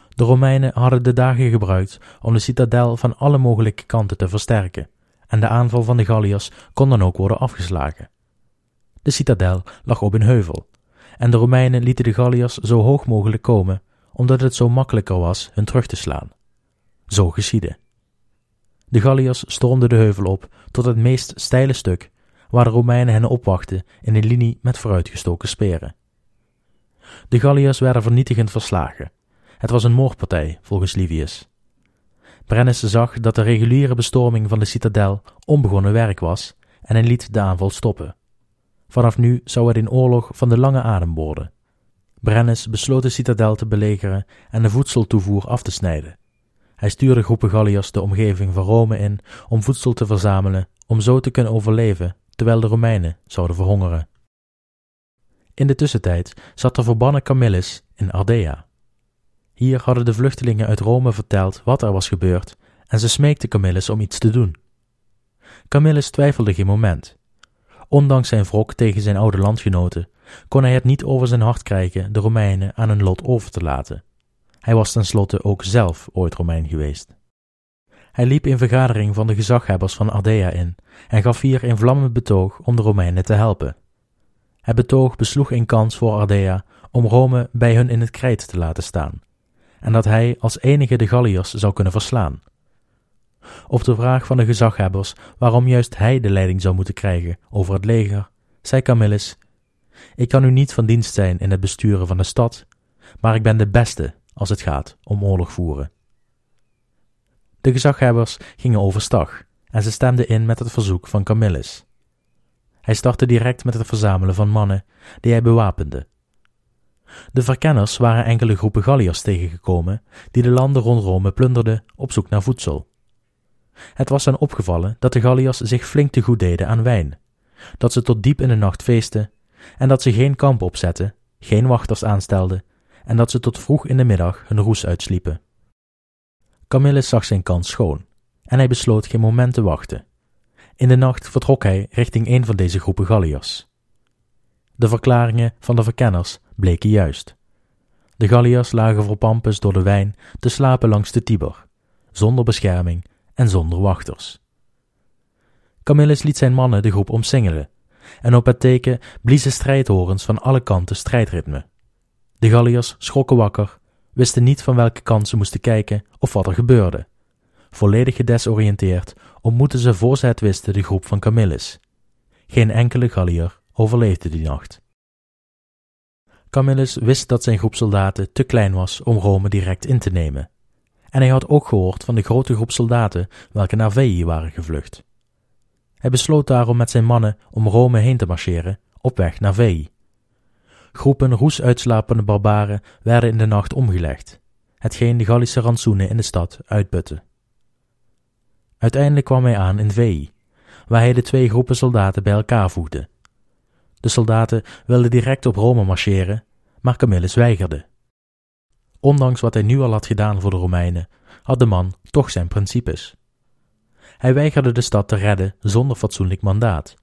De 0.09 0.23
Romeinen 0.23 0.71
hadden 0.73 1.03
de 1.03 1.13
dagen 1.13 1.49
gebruikt 1.49 1.99
om 2.21 2.33
de 2.33 2.39
citadel 2.39 2.97
van 2.97 3.17
alle 3.17 3.37
mogelijke 3.37 3.83
kanten 3.83 4.17
te 4.17 4.27
versterken, 4.27 4.89
en 5.27 5.39
de 5.39 5.47
aanval 5.47 5.83
van 5.83 5.97
de 5.97 6.05
Galliërs 6.05 6.51
kon 6.73 6.89
dan 6.89 7.03
ook 7.03 7.17
worden 7.17 7.39
afgeslagen. 7.39 8.09
De 9.01 9.11
citadel 9.11 9.63
lag 9.83 10.01
op 10.01 10.13
een 10.13 10.21
heuvel, 10.21 10.69
en 11.17 11.31
de 11.31 11.37
Romeinen 11.37 11.83
lieten 11.83 12.03
de 12.03 12.13
Galliërs 12.13 12.57
zo 12.57 12.81
hoog 12.81 13.05
mogelijk 13.05 13.41
komen, 13.41 13.81
omdat 14.11 14.41
het 14.41 14.55
zo 14.55 14.69
makkelijker 14.69 15.19
was 15.19 15.49
hun 15.53 15.65
terug 15.65 15.85
te 15.85 15.95
slaan. 15.95 16.31
Zo 17.07 17.29
geschiedde. 17.29 17.81
De 18.93 19.01
Galliërs 19.01 19.43
stormden 19.47 19.89
de 19.89 19.95
heuvel 19.95 20.25
op 20.25 20.47
tot 20.71 20.85
het 20.85 20.97
meest 20.97 21.33
steile 21.35 21.73
stuk, 21.73 22.11
waar 22.49 22.63
de 22.63 22.69
Romeinen 22.69 23.13
hen 23.13 23.25
opwachten 23.25 23.83
in 24.01 24.15
een 24.15 24.25
linie 24.25 24.59
met 24.61 24.77
vooruitgestoken 24.77 25.49
speren. 25.49 25.95
De 27.27 27.39
Galliërs 27.39 27.79
werden 27.79 28.01
vernietigend 28.01 28.51
verslagen. 28.51 29.11
Het 29.57 29.69
was 29.69 29.83
een 29.83 29.93
moordpartij, 29.93 30.59
volgens 30.61 30.95
Livius. 30.95 31.49
Brennus 32.45 32.83
zag 32.83 33.19
dat 33.19 33.35
de 33.35 33.41
reguliere 33.41 33.95
bestorming 33.95 34.49
van 34.49 34.59
de 34.59 34.65
citadel 34.65 35.21
onbegonnen 35.45 35.93
werk 35.93 36.19
was 36.19 36.55
en 36.81 36.95
hij 36.95 37.03
liet 37.03 37.33
de 37.33 37.39
aanval 37.39 37.69
stoppen. 37.69 38.15
Vanaf 38.87 39.17
nu 39.17 39.41
zou 39.43 39.67
het 39.67 39.77
een 39.77 39.89
oorlog 39.89 40.29
van 40.33 40.49
de 40.49 40.57
lange 40.57 40.81
adem 40.81 41.13
worden. 41.13 41.51
Brennus 42.19 42.69
besloot 42.69 43.01
de 43.01 43.09
citadel 43.09 43.55
te 43.55 43.65
belegeren 43.65 44.25
en 44.49 44.61
de 44.61 44.69
voedseltoevoer 44.69 45.47
af 45.47 45.61
te 45.61 45.71
snijden. 45.71 46.17
Hij 46.83 46.91
stuurde 46.91 47.23
groepen 47.23 47.49
Galliërs 47.49 47.91
de 47.91 48.01
omgeving 48.01 48.53
van 48.53 48.63
Rome 48.63 48.97
in 48.97 49.19
om 49.49 49.63
voedsel 49.63 49.93
te 49.93 50.05
verzamelen, 50.05 50.67
om 50.87 51.01
zo 51.01 51.19
te 51.19 51.29
kunnen 51.29 51.53
overleven 51.53 52.15
terwijl 52.29 52.59
de 52.59 52.67
Romeinen 52.67 53.17
zouden 53.25 53.55
verhongeren. 53.55 54.07
In 55.53 55.67
de 55.67 55.75
tussentijd 55.75 56.33
zat 56.55 56.75
de 56.75 56.83
verbannen 56.83 57.21
Camillus 57.21 57.83
in 57.95 58.11
Ardea. 58.11 58.65
Hier 59.53 59.81
hadden 59.81 60.05
de 60.05 60.13
vluchtelingen 60.13 60.67
uit 60.67 60.79
Rome 60.79 61.13
verteld 61.13 61.61
wat 61.65 61.81
er 61.81 61.91
was 61.91 62.07
gebeurd 62.07 62.57
en 62.87 62.99
ze 62.99 63.09
smeekten 63.09 63.49
Camillus 63.49 63.89
om 63.89 63.99
iets 63.99 64.17
te 64.17 64.29
doen. 64.29 64.55
Camillus 65.67 66.09
twijfelde 66.09 66.53
geen 66.53 66.65
moment. 66.65 67.17
Ondanks 67.87 68.29
zijn 68.29 68.43
wrok 68.43 68.73
tegen 68.73 69.01
zijn 69.01 69.17
oude 69.17 69.37
landgenoten 69.37 70.09
kon 70.47 70.63
hij 70.63 70.73
het 70.73 70.83
niet 70.83 71.03
over 71.03 71.27
zijn 71.27 71.41
hart 71.41 71.63
krijgen 71.63 72.13
de 72.13 72.19
Romeinen 72.19 72.75
aan 72.75 72.89
hun 72.89 73.03
lot 73.03 73.23
over 73.23 73.51
te 73.51 73.61
laten. 73.61 74.03
Hij 74.63 74.75
was 74.75 74.91
tenslotte 74.91 75.43
ook 75.43 75.63
zelf 75.63 76.09
ooit 76.11 76.33
Romein 76.33 76.67
geweest. 76.67 77.15
Hij 78.11 78.25
liep 78.25 78.47
in 78.47 78.57
vergadering 78.57 79.15
van 79.15 79.27
de 79.27 79.35
gezaghebbers 79.35 79.93
van 79.93 80.09
Ardea 80.09 80.49
in 80.49 80.75
en 81.07 81.21
gaf 81.21 81.41
hier 81.41 81.63
een 81.63 81.77
vlammend 81.77 82.13
betoog 82.13 82.59
om 82.59 82.75
de 82.75 82.81
Romeinen 82.81 83.25
te 83.25 83.33
helpen. 83.33 83.75
Het 84.61 84.75
betoog 84.75 85.15
besloeg 85.15 85.51
een 85.51 85.65
kans 85.65 85.97
voor 85.97 86.11
Ardea 86.11 86.65
om 86.91 87.05
Rome 87.05 87.49
bij 87.51 87.75
hun 87.75 87.89
in 87.89 87.99
het 87.99 88.11
krijt 88.11 88.47
te 88.47 88.57
laten 88.57 88.83
staan, 88.83 89.21
en 89.79 89.91
dat 89.91 90.05
hij 90.05 90.35
als 90.39 90.61
enige 90.61 90.95
de 90.95 91.07
Galliërs 91.07 91.53
zou 91.53 91.73
kunnen 91.73 91.93
verslaan. 91.93 92.41
Op 93.67 93.83
de 93.83 93.95
vraag 93.95 94.25
van 94.25 94.37
de 94.37 94.45
gezaghebbers 94.45 95.13
waarom 95.37 95.67
juist 95.67 95.97
hij 95.97 96.19
de 96.19 96.29
leiding 96.29 96.61
zou 96.61 96.75
moeten 96.75 96.93
krijgen 96.93 97.37
over 97.49 97.73
het 97.73 97.85
leger, 97.85 98.29
zei 98.61 98.81
Camillus: 98.81 99.37
Ik 100.15 100.29
kan 100.29 100.43
u 100.43 100.51
niet 100.51 100.73
van 100.73 100.85
dienst 100.85 101.13
zijn 101.13 101.39
in 101.39 101.51
het 101.51 101.59
besturen 101.59 102.07
van 102.07 102.17
de 102.17 102.23
stad, 102.23 102.65
maar 103.19 103.35
ik 103.35 103.43
ben 103.43 103.57
de 103.57 103.67
beste 103.67 104.13
als 104.33 104.49
het 104.49 104.61
gaat 104.61 104.97
om 105.03 105.23
oorlog 105.23 105.51
voeren. 105.51 105.91
De 107.61 107.71
gezaghebbers 107.71 108.37
gingen 108.55 108.79
overstag 108.79 109.43
en 109.65 109.83
ze 109.83 109.91
stemden 109.91 110.27
in 110.27 110.45
met 110.45 110.59
het 110.59 110.71
verzoek 110.71 111.07
van 111.07 111.23
Camillus. 111.23 111.85
Hij 112.81 112.93
startte 112.93 113.25
direct 113.25 113.63
met 113.63 113.73
het 113.73 113.87
verzamelen 113.87 114.35
van 114.35 114.49
mannen 114.49 114.85
die 115.19 115.31
hij 115.31 115.41
bewapende. 115.41 116.07
De 117.31 117.41
verkenners 117.41 117.97
waren 117.97 118.25
enkele 118.25 118.55
groepen 118.55 118.83
Galliërs 118.83 119.21
tegengekomen 119.21 120.03
die 120.31 120.43
de 120.43 120.49
landen 120.49 120.81
rond 120.81 121.03
Rome 121.03 121.31
plunderden 121.31 121.83
op 121.95 122.11
zoek 122.11 122.29
naar 122.29 122.43
voedsel. 122.43 122.91
Het 123.93 124.09
was 124.09 124.25
hen 124.25 124.39
opgevallen 124.39 124.95
dat 124.99 125.13
de 125.13 125.21
Galliërs 125.21 125.59
zich 125.59 125.85
flink 125.85 126.11
te 126.11 126.21
goed 126.21 126.39
deden 126.39 126.67
aan 126.67 126.83
wijn, 126.83 127.19
dat 127.77 127.93
ze 127.93 128.01
tot 128.01 128.23
diep 128.23 128.41
in 128.41 128.47
de 128.47 128.55
nacht 128.55 128.83
feesten 128.83 129.31
en 129.77 129.87
dat 129.87 130.01
ze 130.01 130.13
geen 130.13 130.35
kamp 130.35 130.61
opzetten, 130.61 131.15
geen 131.39 131.67
wachters 131.67 132.03
aanstelden 132.03 132.63
en 133.05 133.17
dat 133.17 133.31
ze 133.31 133.39
tot 133.39 133.59
vroeg 133.59 133.87
in 133.87 133.97
de 133.97 134.03
middag 134.03 134.43
hun 134.47 134.59
roes 134.59 134.85
uitsliepen. 134.85 135.41
Camillus 136.67 137.09
zag 137.09 137.25
zijn 137.25 137.43
kans 137.43 137.69
schoon 137.69 138.05
en 138.43 138.57
hij 138.57 138.67
besloot 138.67 139.07
geen 139.07 139.19
moment 139.19 139.53
te 139.53 139.61
wachten. 139.61 140.05
In 140.75 140.87
de 140.87 140.95
nacht 140.95 141.29
vertrok 141.29 141.63
hij 141.63 141.87
richting 141.89 142.27
een 142.27 142.45
van 142.45 142.55
deze 142.55 142.79
groepen 142.79 143.05
Galliërs. 143.05 143.67
De 144.75 144.87
verklaringen 144.87 145.53
van 145.59 145.75
de 145.75 145.83
verkenners 145.83 146.39
bleken 146.55 146.89
juist. 146.89 147.35
De 148.17 148.27
Galliërs 148.27 148.71
lagen 148.71 149.03
voor 149.03 149.15
Pampus 149.15 149.59
door 149.59 149.73
de 149.73 149.81
wijn 149.81 150.15
te 150.39 150.49
slapen 150.49 150.89
langs 150.89 151.11
de 151.11 151.23
Tiber, 151.23 151.65
zonder 152.11 152.43
bescherming 152.43 153.05
en 153.33 153.49
zonder 153.49 153.79
wachters. 153.79 154.41
Camillus 155.83 156.23
liet 156.23 156.37
zijn 156.37 156.53
mannen 156.53 156.81
de 156.81 156.91
groep 156.91 157.09
omsingelen, 157.09 157.69
en 158.21 158.35
op 158.35 158.45
het 158.45 158.59
teken 158.59 158.99
bliezen 159.21 159.51
strijdhorens 159.51 160.25
van 160.25 160.39
alle 160.41 160.59
kanten 160.59 160.95
strijdritme. 160.95 161.65
De 162.43 162.49
Galliërs 162.49 162.95
schrokken 162.97 163.37
wakker, 163.37 163.77
wisten 164.13 164.43
niet 164.43 164.63
van 164.63 164.75
welke 164.75 165.01
kant 165.01 165.27
ze 165.27 165.37
moesten 165.37 165.59
kijken 165.59 166.05
of 166.19 166.33
wat 166.33 166.47
er 166.47 166.53
gebeurde. 166.53 167.07
Volledig 167.71 168.15
gedesoriënteerd 168.15 169.13
ontmoetten 169.41 169.79
ze 169.79 169.93
voor 169.93 170.17
ze 170.17 170.25
het 170.25 170.39
wisten 170.39 170.73
de 170.73 170.83
groep 170.83 171.05
van 171.05 171.19
Camillus. 171.19 171.79
Geen 172.47 172.71
enkele 172.71 173.09
Galliër 173.09 173.59
overleefde 173.73 174.29
die 174.29 174.41
nacht. 174.45 174.81
Camillus 176.49 176.95
wist 176.95 177.27
dat 177.27 177.43
zijn 177.43 177.57
groep 177.57 177.75
soldaten 177.75 178.31
te 178.33 178.43
klein 178.43 178.73
was 178.73 179.03
om 179.03 179.17
Rome 179.17 179.49
direct 179.49 179.85
in 179.85 179.99
te 179.99 180.09
nemen. 180.09 180.49
En 181.09 181.21
hij 181.21 181.29
had 181.29 181.47
ook 181.47 181.67
gehoord 181.67 182.03
van 182.03 182.15
de 182.15 182.21
grote 182.21 182.55
groep 182.55 182.71
soldaten 182.71 183.27
welke 183.51 183.75
naar 183.75 183.91
Veii 183.91 184.25
waren 184.25 184.51
gevlucht. 184.51 185.03
Hij 185.95 186.09
besloot 186.09 186.47
daarom 186.47 186.77
met 186.77 186.89
zijn 186.89 187.05
mannen 187.05 187.37
om 187.51 187.67
Rome 187.67 187.99
heen 187.99 188.17
te 188.17 188.25
marcheren, 188.25 188.79
op 189.01 189.17
weg 189.17 189.39
naar 189.39 189.53
Veii. 189.53 189.92
Groepen 190.95 191.33
roes 191.33 191.61
uitslapende 191.61 192.23
barbaren 192.23 192.81
werden 193.01 193.29
in 193.29 193.37
de 193.37 193.45
nacht 193.45 193.73
omgelegd, 193.73 194.39
hetgeen 194.77 195.17
de 195.17 195.25
Gallische 195.25 195.59
rantsoenen 195.59 196.09
in 196.09 196.17
de 196.17 196.23
stad 196.23 196.59
uitputte. 196.65 197.23
Uiteindelijk 198.77 199.25
kwam 199.25 199.43
hij 199.43 199.57
aan 199.57 199.79
in 199.79 199.91
Veii, 199.91 200.31
waar 200.87 200.99
hij 200.99 201.13
de 201.13 201.21
twee 201.21 201.49
groepen 201.49 201.75
soldaten 201.75 202.23
bij 202.23 202.33
elkaar 202.33 202.69
voegde. 202.69 203.09
De 203.99 204.09
soldaten 204.09 204.63
wilden 204.85 205.11
direct 205.11 205.45
op 205.45 205.55
Rome 205.55 205.83
marcheren, 205.83 206.43
maar 206.81 206.97
Camillus 206.97 207.33
weigerde. 207.33 207.85
Ondanks 208.99 209.41
wat 209.41 209.53
hij 209.53 209.63
nu 209.63 209.79
al 209.79 209.91
had 209.91 210.05
gedaan 210.05 210.41
voor 210.41 210.51
de 210.51 210.57
Romeinen, 210.57 211.09
had 211.43 211.59
de 211.59 211.65
man 211.65 211.93
toch 212.01 212.29
zijn 212.29 212.47
principes. 212.47 213.15
Hij 214.17 214.33
weigerde 214.33 214.71
de 214.71 214.81
stad 214.81 215.07
te 215.07 215.15
redden 215.15 215.55
zonder 215.59 215.97
fatsoenlijk 215.97 216.41
mandaat. 216.41 216.95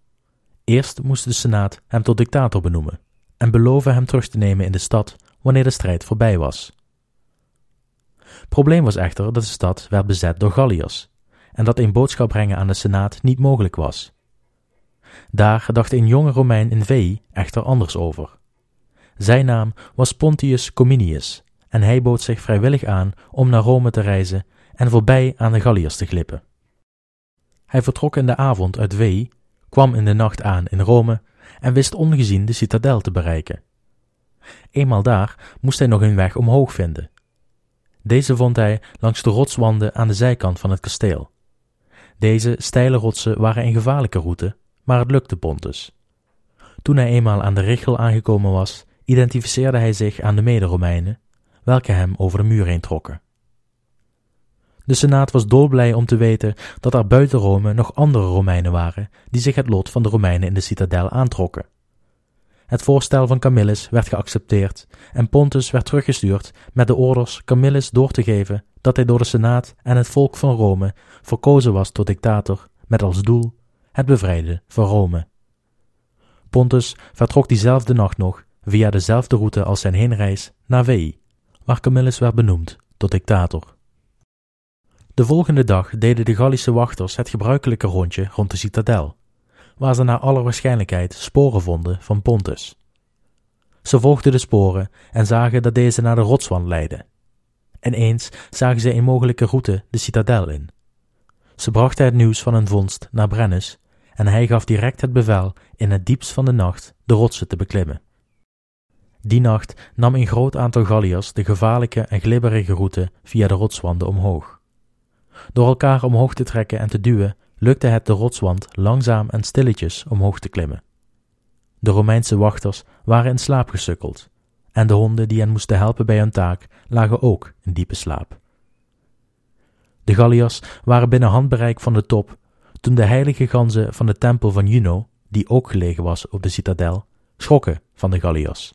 Eerst 0.65 1.03
moest 1.03 1.25
de 1.25 1.33
Senaat 1.33 1.81
hem 1.87 2.03
tot 2.03 2.17
dictator 2.17 2.61
benoemen 2.61 3.01
en 3.41 3.51
beloven 3.51 3.95
hem 3.95 4.07
terug 4.07 4.29
te 4.29 4.39
nemen 4.39 4.67
in 4.67 4.73
de 4.73 4.79
stad 4.79 5.17
wanneer 5.43 5.65
de 5.65 5.71
strijd 5.71 6.05
voorbij 6.05 6.39
was. 6.39 6.73
Probleem 8.49 8.85
was 8.85 8.97
echter 8.97 9.25
dat 9.25 9.43
de 9.43 9.49
stad 9.49 9.87
werd 9.91 10.07
bezet 10.07 10.41
door 10.41 10.51
Galliërs 10.51 11.11
en 11.53 11.65
dat 11.65 11.79
een 11.79 11.93
boodschap 11.93 12.29
brengen 12.29 12.57
aan 12.57 12.67
de 12.67 12.75
Senaat 12.75 13.23
niet 13.23 13.39
mogelijk 13.39 13.77
was. 13.77 14.13
Daar 15.31 15.67
dacht 15.73 15.93
een 15.93 16.07
jonge 16.07 16.31
Romein 16.31 16.71
in 16.71 16.85
Veii 16.85 17.23
echter 17.33 17.63
anders 17.63 17.97
over. 17.97 18.39
Zijn 19.17 19.47
naam 19.47 19.75
was 19.95 20.13
Pontius 20.13 20.73
Cominius 20.73 21.45
en 21.69 21.83
hij 21.83 22.03
bood 22.03 22.21
zich 22.21 22.41
vrijwillig 22.41 22.85
aan 22.85 23.13
om 23.31 23.49
naar 23.49 23.63
Rome 23.63 23.91
te 23.91 24.01
reizen 24.01 24.47
en 24.75 24.91
voorbij 24.91 25.35
aan 25.37 25.53
de 25.53 25.61
Galliërs 25.61 25.97
te 25.97 26.07
glippen. 26.07 26.43
Hij 27.67 27.83
vertrok 27.83 28.17
in 28.17 28.27
de 28.27 28.37
avond 28.37 28.79
uit 28.79 28.95
Veii, 28.95 29.29
kwam 29.69 29.95
in 29.95 30.05
de 30.05 30.13
nacht 30.13 30.43
aan 30.43 30.67
in 30.67 30.81
Rome 30.81 31.23
en 31.61 31.73
wist 31.73 31.95
ongezien 31.95 32.45
de 32.45 32.53
citadel 32.53 33.01
te 33.01 33.11
bereiken. 33.11 33.63
Eenmaal 34.71 35.03
daar 35.03 35.57
moest 35.61 35.79
hij 35.79 35.89
nog 35.89 36.03
een 36.03 36.15
weg 36.15 36.37
omhoog 36.37 36.73
vinden. 36.73 37.11
Deze 38.03 38.37
vond 38.37 38.57
hij 38.57 38.81
langs 39.01 39.23
de 39.23 39.31
rotswanden 39.31 39.95
aan 39.95 40.09
de 40.09 40.15
zijkant 40.15 40.61
van 40.61 40.71
het 40.71 40.81
kasteel. 40.81 41.31
Deze 42.19 42.55
steile 42.59 42.97
rotsen 42.97 43.41
waren 43.41 43.65
een 43.65 43.73
gevaarlijke 43.73 44.19
route, 44.19 44.57
maar 44.85 44.99
het 44.99 45.11
lukte 45.11 45.37
Pontus. 45.37 45.97
Toen 46.83 46.97
hij 46.97 47.07
eenmaal 47.07 47.43
aan 47.43 47.55
de 47.55 47.61
richel 47.61 47.99
aangekomen 47.99 48.53
was, 48.53 48.85
identificeerde 49.05 49.79
hij 49.79 49.93
zich 49.93 50.21
aan 50.21 50.37
de 50.37 50.43
mede-Romeinen, 50.43 51.21
welke 51.65 51.93
hem 51.93 52.15
over 52.17 52.39
de 52.39 52.45
muur 52.45 52.67
heen 52.67 52.81
trokken. 52.81 53.21
De 54.91 54.97
Senaat 54.97 55.31
was 55.31 55.47
dolblij 55.47 55.93
om 55.93 56.07
te 56.07 56.17
weten 56.17 56.55
dat 56.81 56.95
er 56.95 57.07
buiten 57.07 57.39
Rome 57.39 57.73
nog 57.73 57.95
andere 57.95 58.25
Romeinen 58.25 58.73
waren 58.73 59.11
die 59.29 59.41
zich 59.41 59.55
het 59.55 59.69
lot 59.69 59.91
van 59.91 60.03
de 60.03 60.09
Romeinen 60.09 60.49
in 60.49 60.55
de 60.55 60.61
citadel 60.61 61.11
aantrokken. 61.11 61.67
Het 62.67 62.83
voorstel 62.83 63.27
van 63.27 63.39
Camillus 63.39 63.89
werd 63.91 64.09
geaccepteerd 64.09 64.87
en 65.13 65.29
Pontus 65.29 65.71
werd 65.71 65.85
teruggestuurd 65.85 66.53
met 66.73 66.87
de 66.87 66.95
orders 66.95 67.45
Camillus 67.45 67.91
door 67.91 68.11
te 68.11 68.23
geven 68.23 68.65
dat 68.81 68.97
hij 68.97 69.05
door 69.05 69.19
de 69.19 69.25
Senaat 69.25 69.75
en 69.83 69.97
het 69.97 70.09
volk 70.09 70.37
van 70.37 70.57
Rome 70.57 70.95
verkozen 71.23 71.73
was 71.73 71.91
tot 71.91 72.07
dictator 72.07 72.69
met 72.87 73.03
als 73.03 73.23
doel 73.23 73.55
het 73.93 74.07
bevrijden 74.07 74.63
van 74.69 74.85
Rome. 74.85 75.27
Pontus 76.49 76.97
vertrok 77.13 77.49
diezelfde 77.49 77.95
nacht 77.95 78.19
nog 78.19 78.45
via 78.63 78.91
dezelfde 78.91 79.37
route 79.37 79.65
als 79.65 79.81
zijn 79.81 79.95
heenreis 79.95 80.53
naar 80.67 80.85
Veii, 80.85 81.21
waar 81.65 81.81
Camillus 81.81 82.19
werd 82.19 82.35
benoemd 82.35 82.77
tot 82.97 83.11
dictator. 83.11 83.79
De 85.21 85.27
volgende 85.27 85.65
dag 85.65 85.91
deden 85.99 86.25
de 86.25 86.35
Gallische 86.35 86.73
wachters 86.73 87.17
het 87.17 87.29
gebruikelijke 87.29 87.87
rondje 87.87 88.29
rond 88.35 88.51
de 88.51 88.57
citadel, 88.57 89.17
waar 89.77 89.95
ze 89.95 90.03
naar 90.03 90.19
alle 90.19 90.43
waarschijnlijkheid 90.43 91.13
sporen 91.13 91.61
vonden 91.61 91.99
van 92.01 92.23
Pontus. 92.23 92.79
Ze 93.83 94.01
volgden 94.01 94.33
de 94.33 94.39
sporen 94.39 94.91
en 95.13 95.27
zagen 95.27 95.63
dat 95.63 95.75
deze 95.75 96.01
naar 96.03 96.15
de 96.15 96.21
rotswand 96.21 96.67
leidden. 96.67 97.07
En 97.81 97.95
eens 97.95 98.29
zagen 98.51 98.81
ze 98.81 98.95
een 98.95 99.05
mogelijke 99.05 99.45
route 99.45 99.85
de 99.91 99.99
citadel 99.99 100.49
in. 100.49 100.69
Ze 101.57 101.71
brachten 101.71 102.05
het 102.05 102.15
nieuws 102.15 102.43
van 102.43 102.55
hun 102.55 102.69
vondst 102.69 103.09
naar 103.11 103.29
Brennus 103.29 103.79
en 104.15 104.27
hij 104.27 104.47
gaf 104.47 104.65
direct 104.65 105.01
het 105.01 105.13
bevel 105.13 105.53
in 105.77 105.91
het 105.91 106.07
diepst 106.07 106.33
van 106.33 106.45
de 106.45 106.53
nacht 106.53 106.95
de 107.05 107.15
rotsen 107.15 107.49
te 107.49 107.57
beklimmen. 107.57 108.01
Die 109.21 109.41
nacht 109.41 109.91
nam 109.95 110.15
een 110.15 110.27
groot 110.27 110.57
aantal 110.57 110.85
Galliërs 110.85 111.33
de 111.33 111.45
gevaarlijke 111.45 112.01
en 112.01 112.21
glibberige 112.21 112.73
route 112.73 113.11
via 113.23 113.47
de 113.47 113.55
rotswanden 113.55 114.09
omhoog. 114.09 114.60
Door 115.53 115.67
elkaar 115.67 116.03
omhoog 116.03 116.35
te 116.35 116.45
trekken 116.45 116.79
en 116.79 116.89
te 116.89 117.01
duwen, 117.01 117.37
lukte 117.57 117.87
het 117.87 118.07
de 118.07 118.13
rotswand 118.13 118.69
langzaam 118.71 119.29
en 119.29 119.43
stilletjes 119.43 120.05
omhoog 120.09 120.39
te 120.39 120.49
klimmen. 120.49 120.83
De 121.79 121.91
Romeinse 121.91 122.37
wachters 122.37 122.83
waren 123.05 123.31
in 123.31 123.39
slaap 123.39 123.71
gesukkeld, 123.71 124.31
en 124.73 124.87
de 124.87 124.95
honden 124.95 125.29
die 125.29 125.41
hen 125.41 125.49
moesten 125.49 125.79
helpen 125.79 126.07
bij 126.07 126.19
hun 126.19 126.31
taak 126.31 126.67
lagen 126.89 127.23
ook 127.23 127.53
in 127.63 127.73
diepe 127.73 127.95
slaap. 127.95 128.39
De 130.05 130.15
Galliërs 130.15 130.63
waren 130.85 131.09
binnen 131.09 131.29
handbereik 131.29 131.81
van 131.81 131.93
de 131.93 132.07
top 132.07 132.39
toen 132.81 132.95
de 132.95 133.05
heilige 133.05 133.47
ganzen 133.47 133.95
van 133.95 134.07
de 134.07 134.15
tempel 134.15 134.51
van 134.51 134.67
Juno, 134.67 135.09
die 135.29 135.49
ook 135.49 135.71
gelegen 135.71 136.05
was 136.05 136.29
op 136.29 136.43
de 136.43 136.49
citadel, 136.49 137.05
schrokken 137.37 137.83
van 137.95 138.11
de 138.11 138.21
Galliërs. 138.21 138.73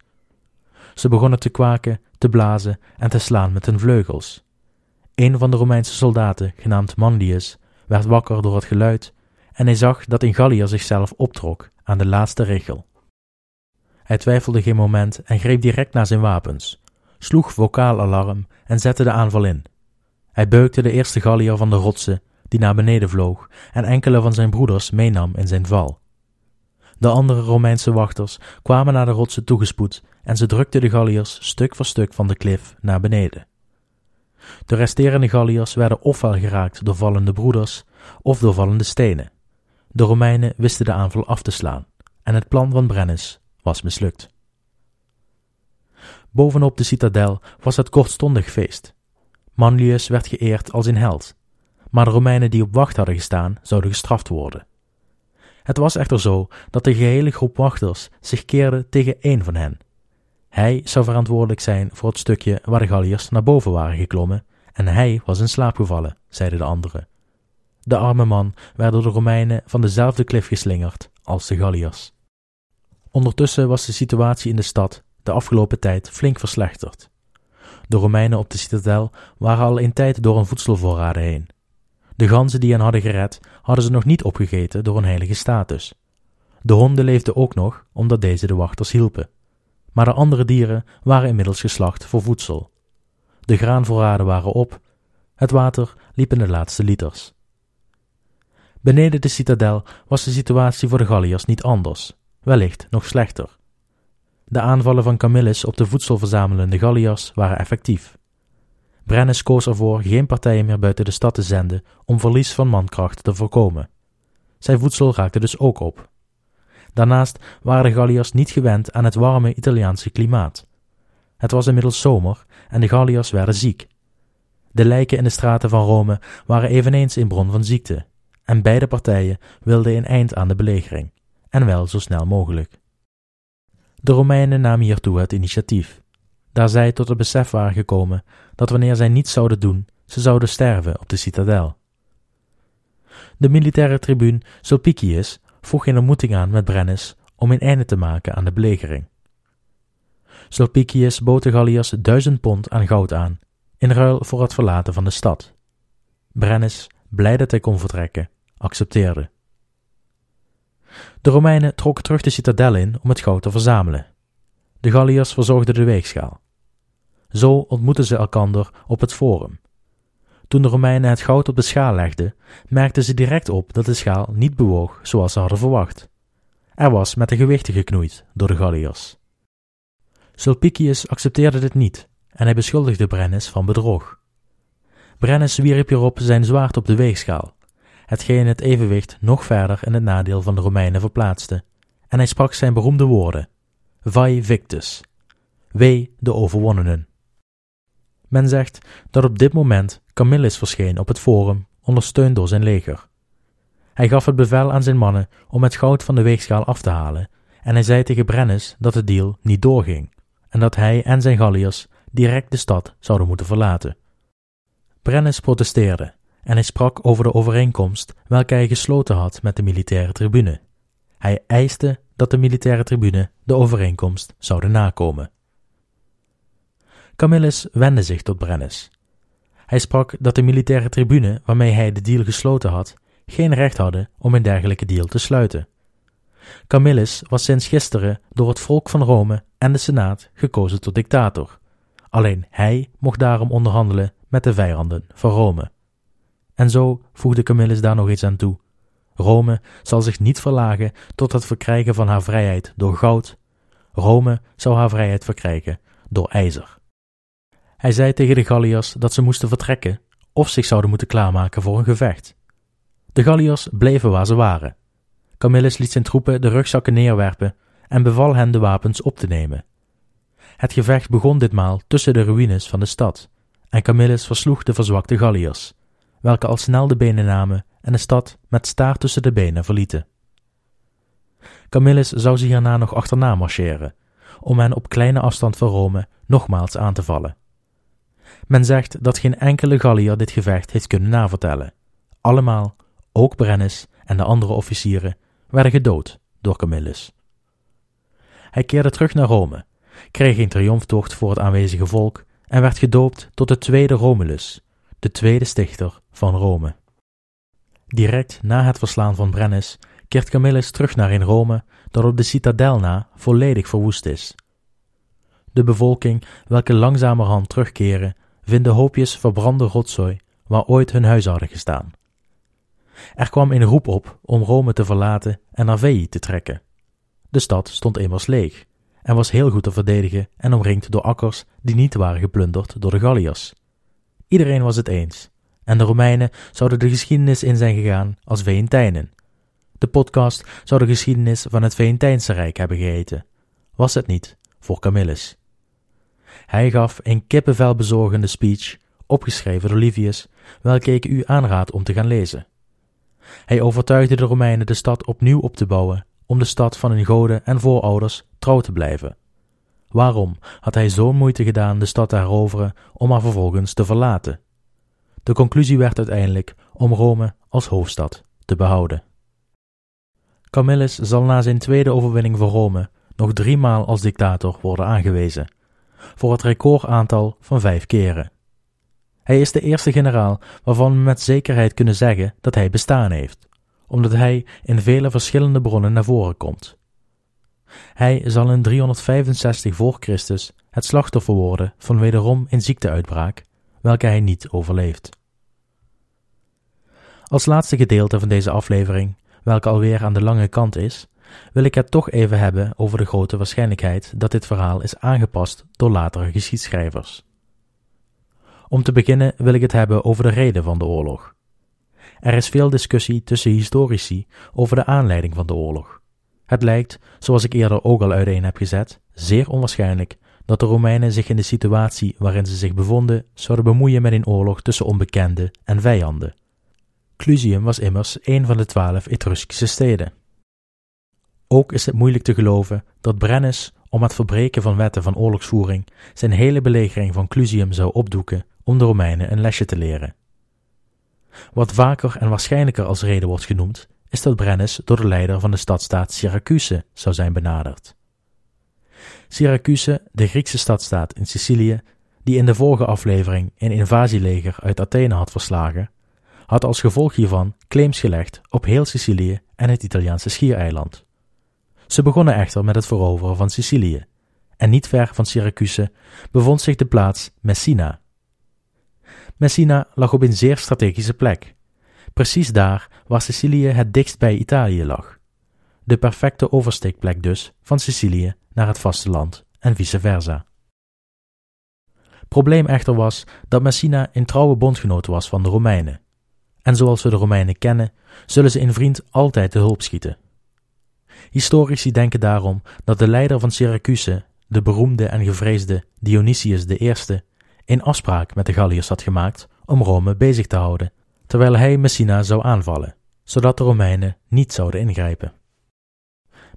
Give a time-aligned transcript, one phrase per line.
[0.93, 4.44] Ze begonnen te kwaken, te blazen en te slaan met hun vleugels.
[5.15, 7.57] Een van de Romeinse soldaten, genaamd Manlius,
[7.87, 9.13] werd wakker door het geluid
[9.53, 12.85] en hij zag dat een Gallier zichzelf optrok aan de laatste regel.
[14.03, 16.81] Hij twijfelde geen moment en greep direct naar zijn wapens,
[17.17, 19.63] sloeg vocaal alarm en zette de aanval in.
[20.31, 24.33] Hij beukte de eerste Gallier van de rotsen, die naar beneden vloog, en enkele van
[24.33, 25.99] zijn broeders meenam in zijn val.
[26.97, 31.75] De andere Romeinse wachters kwamen naar de rotsen toegespoed en ze drukten de Galliërs stuk
[31.75, 33.47] voor stuk van de klif naar beneden.
[34.65, 37.83] De resterende Galliërs werden ofwel geraakt door vallende broeders
[38.21, 39.31] of door vallende stenen.
[39.87, 41.85] De Romeinen wisten de aanval af te slaan
[42.23, 44.29] en het plan van Brennus was mislukt.
[46.31, 48.93] Bovenop de citadel was het kortstondig feest.
[49.53, 51.35] Manlius werd geëerd als een held,
[51.89, 54.67] maar de Romeinen die op wacht hadden gestaan zouden gestraft worden.
[55.63, 59.77] Het was echter zo dat de gehele groep wachters zich keerde tegen één van hen.
[60.55, 64.87] Hij zou verantwoordelijk zijn voor het stukje waar de Galliërs naar boven waren geklommen, en
[64.87, 67.07] hij was in slaap gevallen, zeiden de anderen.
[67.81, 72.13] De arme man werd door de Romeinen van dezelfde klif geslingerd als de Galliërs.
[73.11, 77.09] Ondertussen was de situatie in de stad de afgelopen tijd flink verslechterd.
[77.87, 81.47] De Romeinen op de citadel waren al een tijd door een voedselvoorraden heen.
[82.15, 85.93] De ganzen die hen hadden gered, hadden ze nog niet opgegeten door een heilige status.
[86.61, 89.29] De honden leefden ook nog, omdat deze de wachters hielpen.
[89.95, 92.71] Maar de andere dieren waren inmiddels geslacht voor voedsel.
[93.39, 94.79] De graanvoorraden waren op,
[95.35, 97.33] het water liep in de laatste liters.
[98.81, 103.57] Beneden de citadel was de situatie voor de Galliërs niet anders, wellicht nog slechter.
[104.45, 108.17] De aanvallen van Camillus op de voedselverzamelende Galliërs waren effectief.
[109.03, 113.23] Brennus koos ervoor geen partijen meer buiten de stad te zenden om verlies van mankracht
[113.23, 113.89] te voorkomen.
[114.59, 116.09] Zijn voedsel raakte dus ook op.
[116.95, 120.67] Daarnaast waren de Galliërs niet gewend aan het warme Italiaanse klimaat.
[121.37, 123.87] Het was inmiddels zomer en de Galliërs werden ziek.
[124.71, 128.05] De lijken in de straten van Rome waren eveneens een bron van ziekte,
[128.43, 131.11] en beide partijen wilden een eind aan de belegering,
[131.49, 132.79] en wel zo snel mogelijk.
[133.95, 136.01] De Romeinen namen hiertoe het initiatief,
[136.51, 138.23] daar zij tot het besef waren gekomen
[138.55, 141.77] dat wanneer zij niets zouden doen, ze zouden sterven op de citadel.
[143.37, 148.35] De militaire tribuun Sulpicius vroeg een ontmoeting aan met Brennus om een einde te maken
[148.35, 149.05] aan de belegering.
[150.49, 153.39] Sulpicius bood de Galliërs duizend pond aan goud aan,
[153.77, 155.53] in ruil voor het verlaten van de stad.
[156.31, 159.29] Brennus, blij dat hij kon vertrekken, accepteerde.
[161.21, 164.05] De Romeinen trokken terug de citadel in om het goud te verzamelen.
[164.79, 166.39] De Galliërs verzorgden de weegschaal.
[167.29, 169.59] Zo ontmoetten ze elkander op het forum.
[170.47, 172.35] Toen de Romeinen het goud op de schaal legden,
[172.67, 176.09] merkten ze direct op dat de schaal niet bewoog zoals ze hadden verwacht.
[176.75, 179.17] Er was met de gewichten geknoeid door de Galliërs.
[180.35, 184.19] Sulpicius accepteerde dit niet en hij beschuldigde Brennus van bedrog.
[185.17, 187.55] Brennus wierp hierop zijn zwaard op de weegschaal,
[188.05, 191.63] hetgeen het evenwicht nog verder in het nadeel van de Romeinen verplaatste,
[192.07, 193.49] en hij sprak zijn beroemde woorden:
[194.01, 195.01] Vai victus,
[195.71, 197.07] wee de overwonnenen.
[198.35, 203.07] Men zegt dat op dit moment Camillus verscheen op het forum, ondersteund door zijn leger.
[203.93, 206.89] Hij gaf het bevel aan zijn mannen om het goud van de weegschaal af te
[206.89, 207.29] halen,
[207.63, 210.13] en hij zei tegen Brennus dat de deal niet doorging,
[210.49, 213.97] en dat hij en zijn Galliërs direct de stad zouden moeten verlaten.
[215.01, 216.13] Brennus protesteerde,
[216.43, 220.61] en hij sprak over de overeenkomst welke hij gesloten had met de militaire tribune.
[221.17, 225.29] Hij eiste dat de militaire tribune de overeenkomst zouden nakomen.
[227.15, 228.91] Camillus wendde zich tot Brennus.
[229.65, 232.93] Hij sprak dat de militaire tribune waarmee hij de deal gesloten had,
[233.25, 235.67] geen recht hadden om een dergelijke deal te sluiten.
[236.67, 241.59] Camillus was sinds gisteren door het volk van Rome en de Senaat gekozen tot dictator.
[242.09, 245.71] Alleen hij mocht daarom onderhandelen met de vijanden van Rome.
[246.55, 248.57] En zo voegde Camillus daar nog iets aan toe.
[249.13, 253.37] Rome zal zich niet verlagen tot het verkrijgen van haar vrijheid door goud.
[253.91, 256.77] Rome zou haar vrijheid verkrijgen door ijzer.
[257.77, 259.99] Hij zei tegen de Galliërs dat ze moesten vertrekken
[260.33, 262.35] of zich zouden moeten klaarmaken voor een gevecht.
[263.13, 264.75] De Galliërs bleven waar ze waren.
[265.37, 267.55] Camillus liet zijn troepen de rugzakken neerwerpen
[267.87, 269.65] en beval hen de wapens op te nemen.
[270.55, 273.29] Het gevecht begon ditmaal tussen de ruïnes van de stad,
[273.69, 275.73] en Camillus versloeg de verzwakte Galliërs,
[276.21, 280.07] welke al snel de benen namen en de stad met staart tussen de benen verlieten.
[281.69, 283.95] Camillus zou ze hierna nog achterna marcheren,
[284.39, 287.37] om hen op kleine afstand van Rome nogmaals aan te vallen.
[288.47, 291.73] Men zegt dat geen enkele Galliër dit gevecht heeft kunnen navertellen.
[292.21, 292.75] Allemaal,
[293.11, 295.17] ook Brennus en de andere officieren,
[295.49, 297.11] werden gedood door Camillus.
[298.51, 299.65] Hij keerde terug naar Rome,
[300.11, 304.61] kreeg een triomftocht voor het aanwezige volk en werd gedoopt tot de tweede Romulus,
[304.99, 306.75] de tweede stichter van Rome.
[307.87, 312.23] Direct na het verslaan van Brennus keert Camillus terug naar in Rome, dat op de
[312.23, 314.35] citadel na volledig verwoest is.
[315.55, 321.91] De bevolking, welke langzamerhand terugkeren, vinden hoopjes verbrande rotzooi waar ooit hun huis hadden gestaan.
[323.13, 326.61] Er kwam een roep op om Rome te verlaten en naar Veii te trekken.
[327.29, 328.65] De stad stond immers leeg
[329.01, 332.91] en was heel goed te verdedigen en omringd door akkers die niet waren geplunderd door
[332.91, 333.53] de Galliërs.
[334.27, 335.29] Iedereen was het eens,
[335.63, 339.11] en de Romeinen zouden de geschiedenis in zijn gegaan als Veentijnen.
[339.77, 343.25] De podcast zou de geschiedenis van het Veentijnse Rijk hebben geheten.
[343.75, 345.37] Was het niet voor Camillus?
[346.45, 350.27] Hij gaf een kippenvel bezorgende speech, opgeschreven door Livius,
[350.61, 352.47] welke ik u aanraad om te gaan lezen.
[353.45, 357.05] Hij overtuigde de Romeinen de stad opnieuw op te bouwen, om de stad van hun
[357.05, 359.17] goden en voorouders trouw te blijven.
[359.89, 364.39] Waarom had hij zo'n moeite gedaan de stad te heroveren om haar vervolgens te verlaten?
[365.23, 369.03] De conclusie werd uiteindelijk om Rome als hoofdstad te behouden.
[370.49, 375.47] Camillus zal na zijn tweede overwinning voor Rome nog driemaal als dictator worden aangewezen,
[376.15, 378.31] voor het recordaantal van vijf keren.
[379.23, 383.47] Hij is de eerste generaal waarvan we met zekerheid kunnen zeggen dat hij bestaan heeft,
[383.87, 386.77] omdat hij in vele verschillende bronnen naar voren komt.
[387.93, 393.43] Hij zal in 365 voor Christus het slachtoffer worden van wederom een ziekteuitbraak,
[393.81, 395.09] welke hij niet overleeft.
[397.27, 401.07] Als laatste gedeelte van deze aflevering, welke alweer aan de lange kant is,
[401.53, 405.65] wil ik het toch even hebben over de grote waarschijnlijkheid dat dit verhaal is aangepast
[405.71, 407.25] door latere geschiedschrijvers.
[408.67, 411.35] Om te beginnen wil ik het hebben over de reden van de oorlog.
[412.19, 416.01] Er is veel discussie tussen historici over de aanleiding van de oorlog.
[416.45, 421.11] Het lijkt, zoals ik eerder ook al uiteen heb gezet, zeer onwaarschijnlijk dat de Romeinen
[421.11, 425.51] zich in de situatie waarin ze zich bevonden zouden bemoeien met een oorlog tussen onbekenden
[425.63, 426.33] en vijanden.
[427.17, 430.13] Clusium was immers een van de twaalf Etruskische steden.
[431.47, 435.87] Ook is het moeilijk te geloven dat Brennus, om het verbreken van wetten van oorlogsvoering,
[436.13, 440.15] zijn hele belegering van Clusium zou opdoeken om de Romeinen een lesje te leren.
[441.53, 445.51] Wat vaker en waarschijnlijker als reden wordt genoemd, is dat Brennus door de leider van
[445.51, 447.95] de stadstaat Syracuse zou zijn benaderd.
[449.27, 451.81] Syracuse, de Griekse stadstaat in Sicilië,
[452.23, 455.91] die in de vorige aflevering een invasieleger uit Athene had verslagen,
[456.45, 461.04] had als gevolg hiervan claims gelegd op heel Sicilië en het Italiaanse schiereiland.
[461.87, 464.05] Ze begonnen echter met het veroveren van Sicilië,
[464.57, 465.91] en niet ver van Syracuse
[466.31, 467.99] bevond zich de plaats Messina.
[469.37, 471.55] Messina lag op een zeer strategische plek,
[472.13, 475.17] precies daar waar Sicilië het dichtst bij Italië lag.
[475.83, 480.45] De perfecte oversteekplek dus van Sicilië naar het vasteland en vice versa.
[482.27, 486.01] Probleem echter was dat Messina een trouwe bondgenoot was van de Romeinen.
[486.61, 487.93] En zoals we de Romeinen kennen,
[488.25, 490.17] zullen ze een vriend altijd te hulp schieten.
[491.31, 496.93] Historici denken daarom dat de leider van Syracuse, de beroemde en gevreesde Dionysius I,
[497.65, 500.91] een afspraak met de Galliërs had gemaakt om Rome bezig te houden,
[501.27, 505.33] terwijl hij Messina zou aanvallen, zodat de Romeinen niet zouden ingrijpen.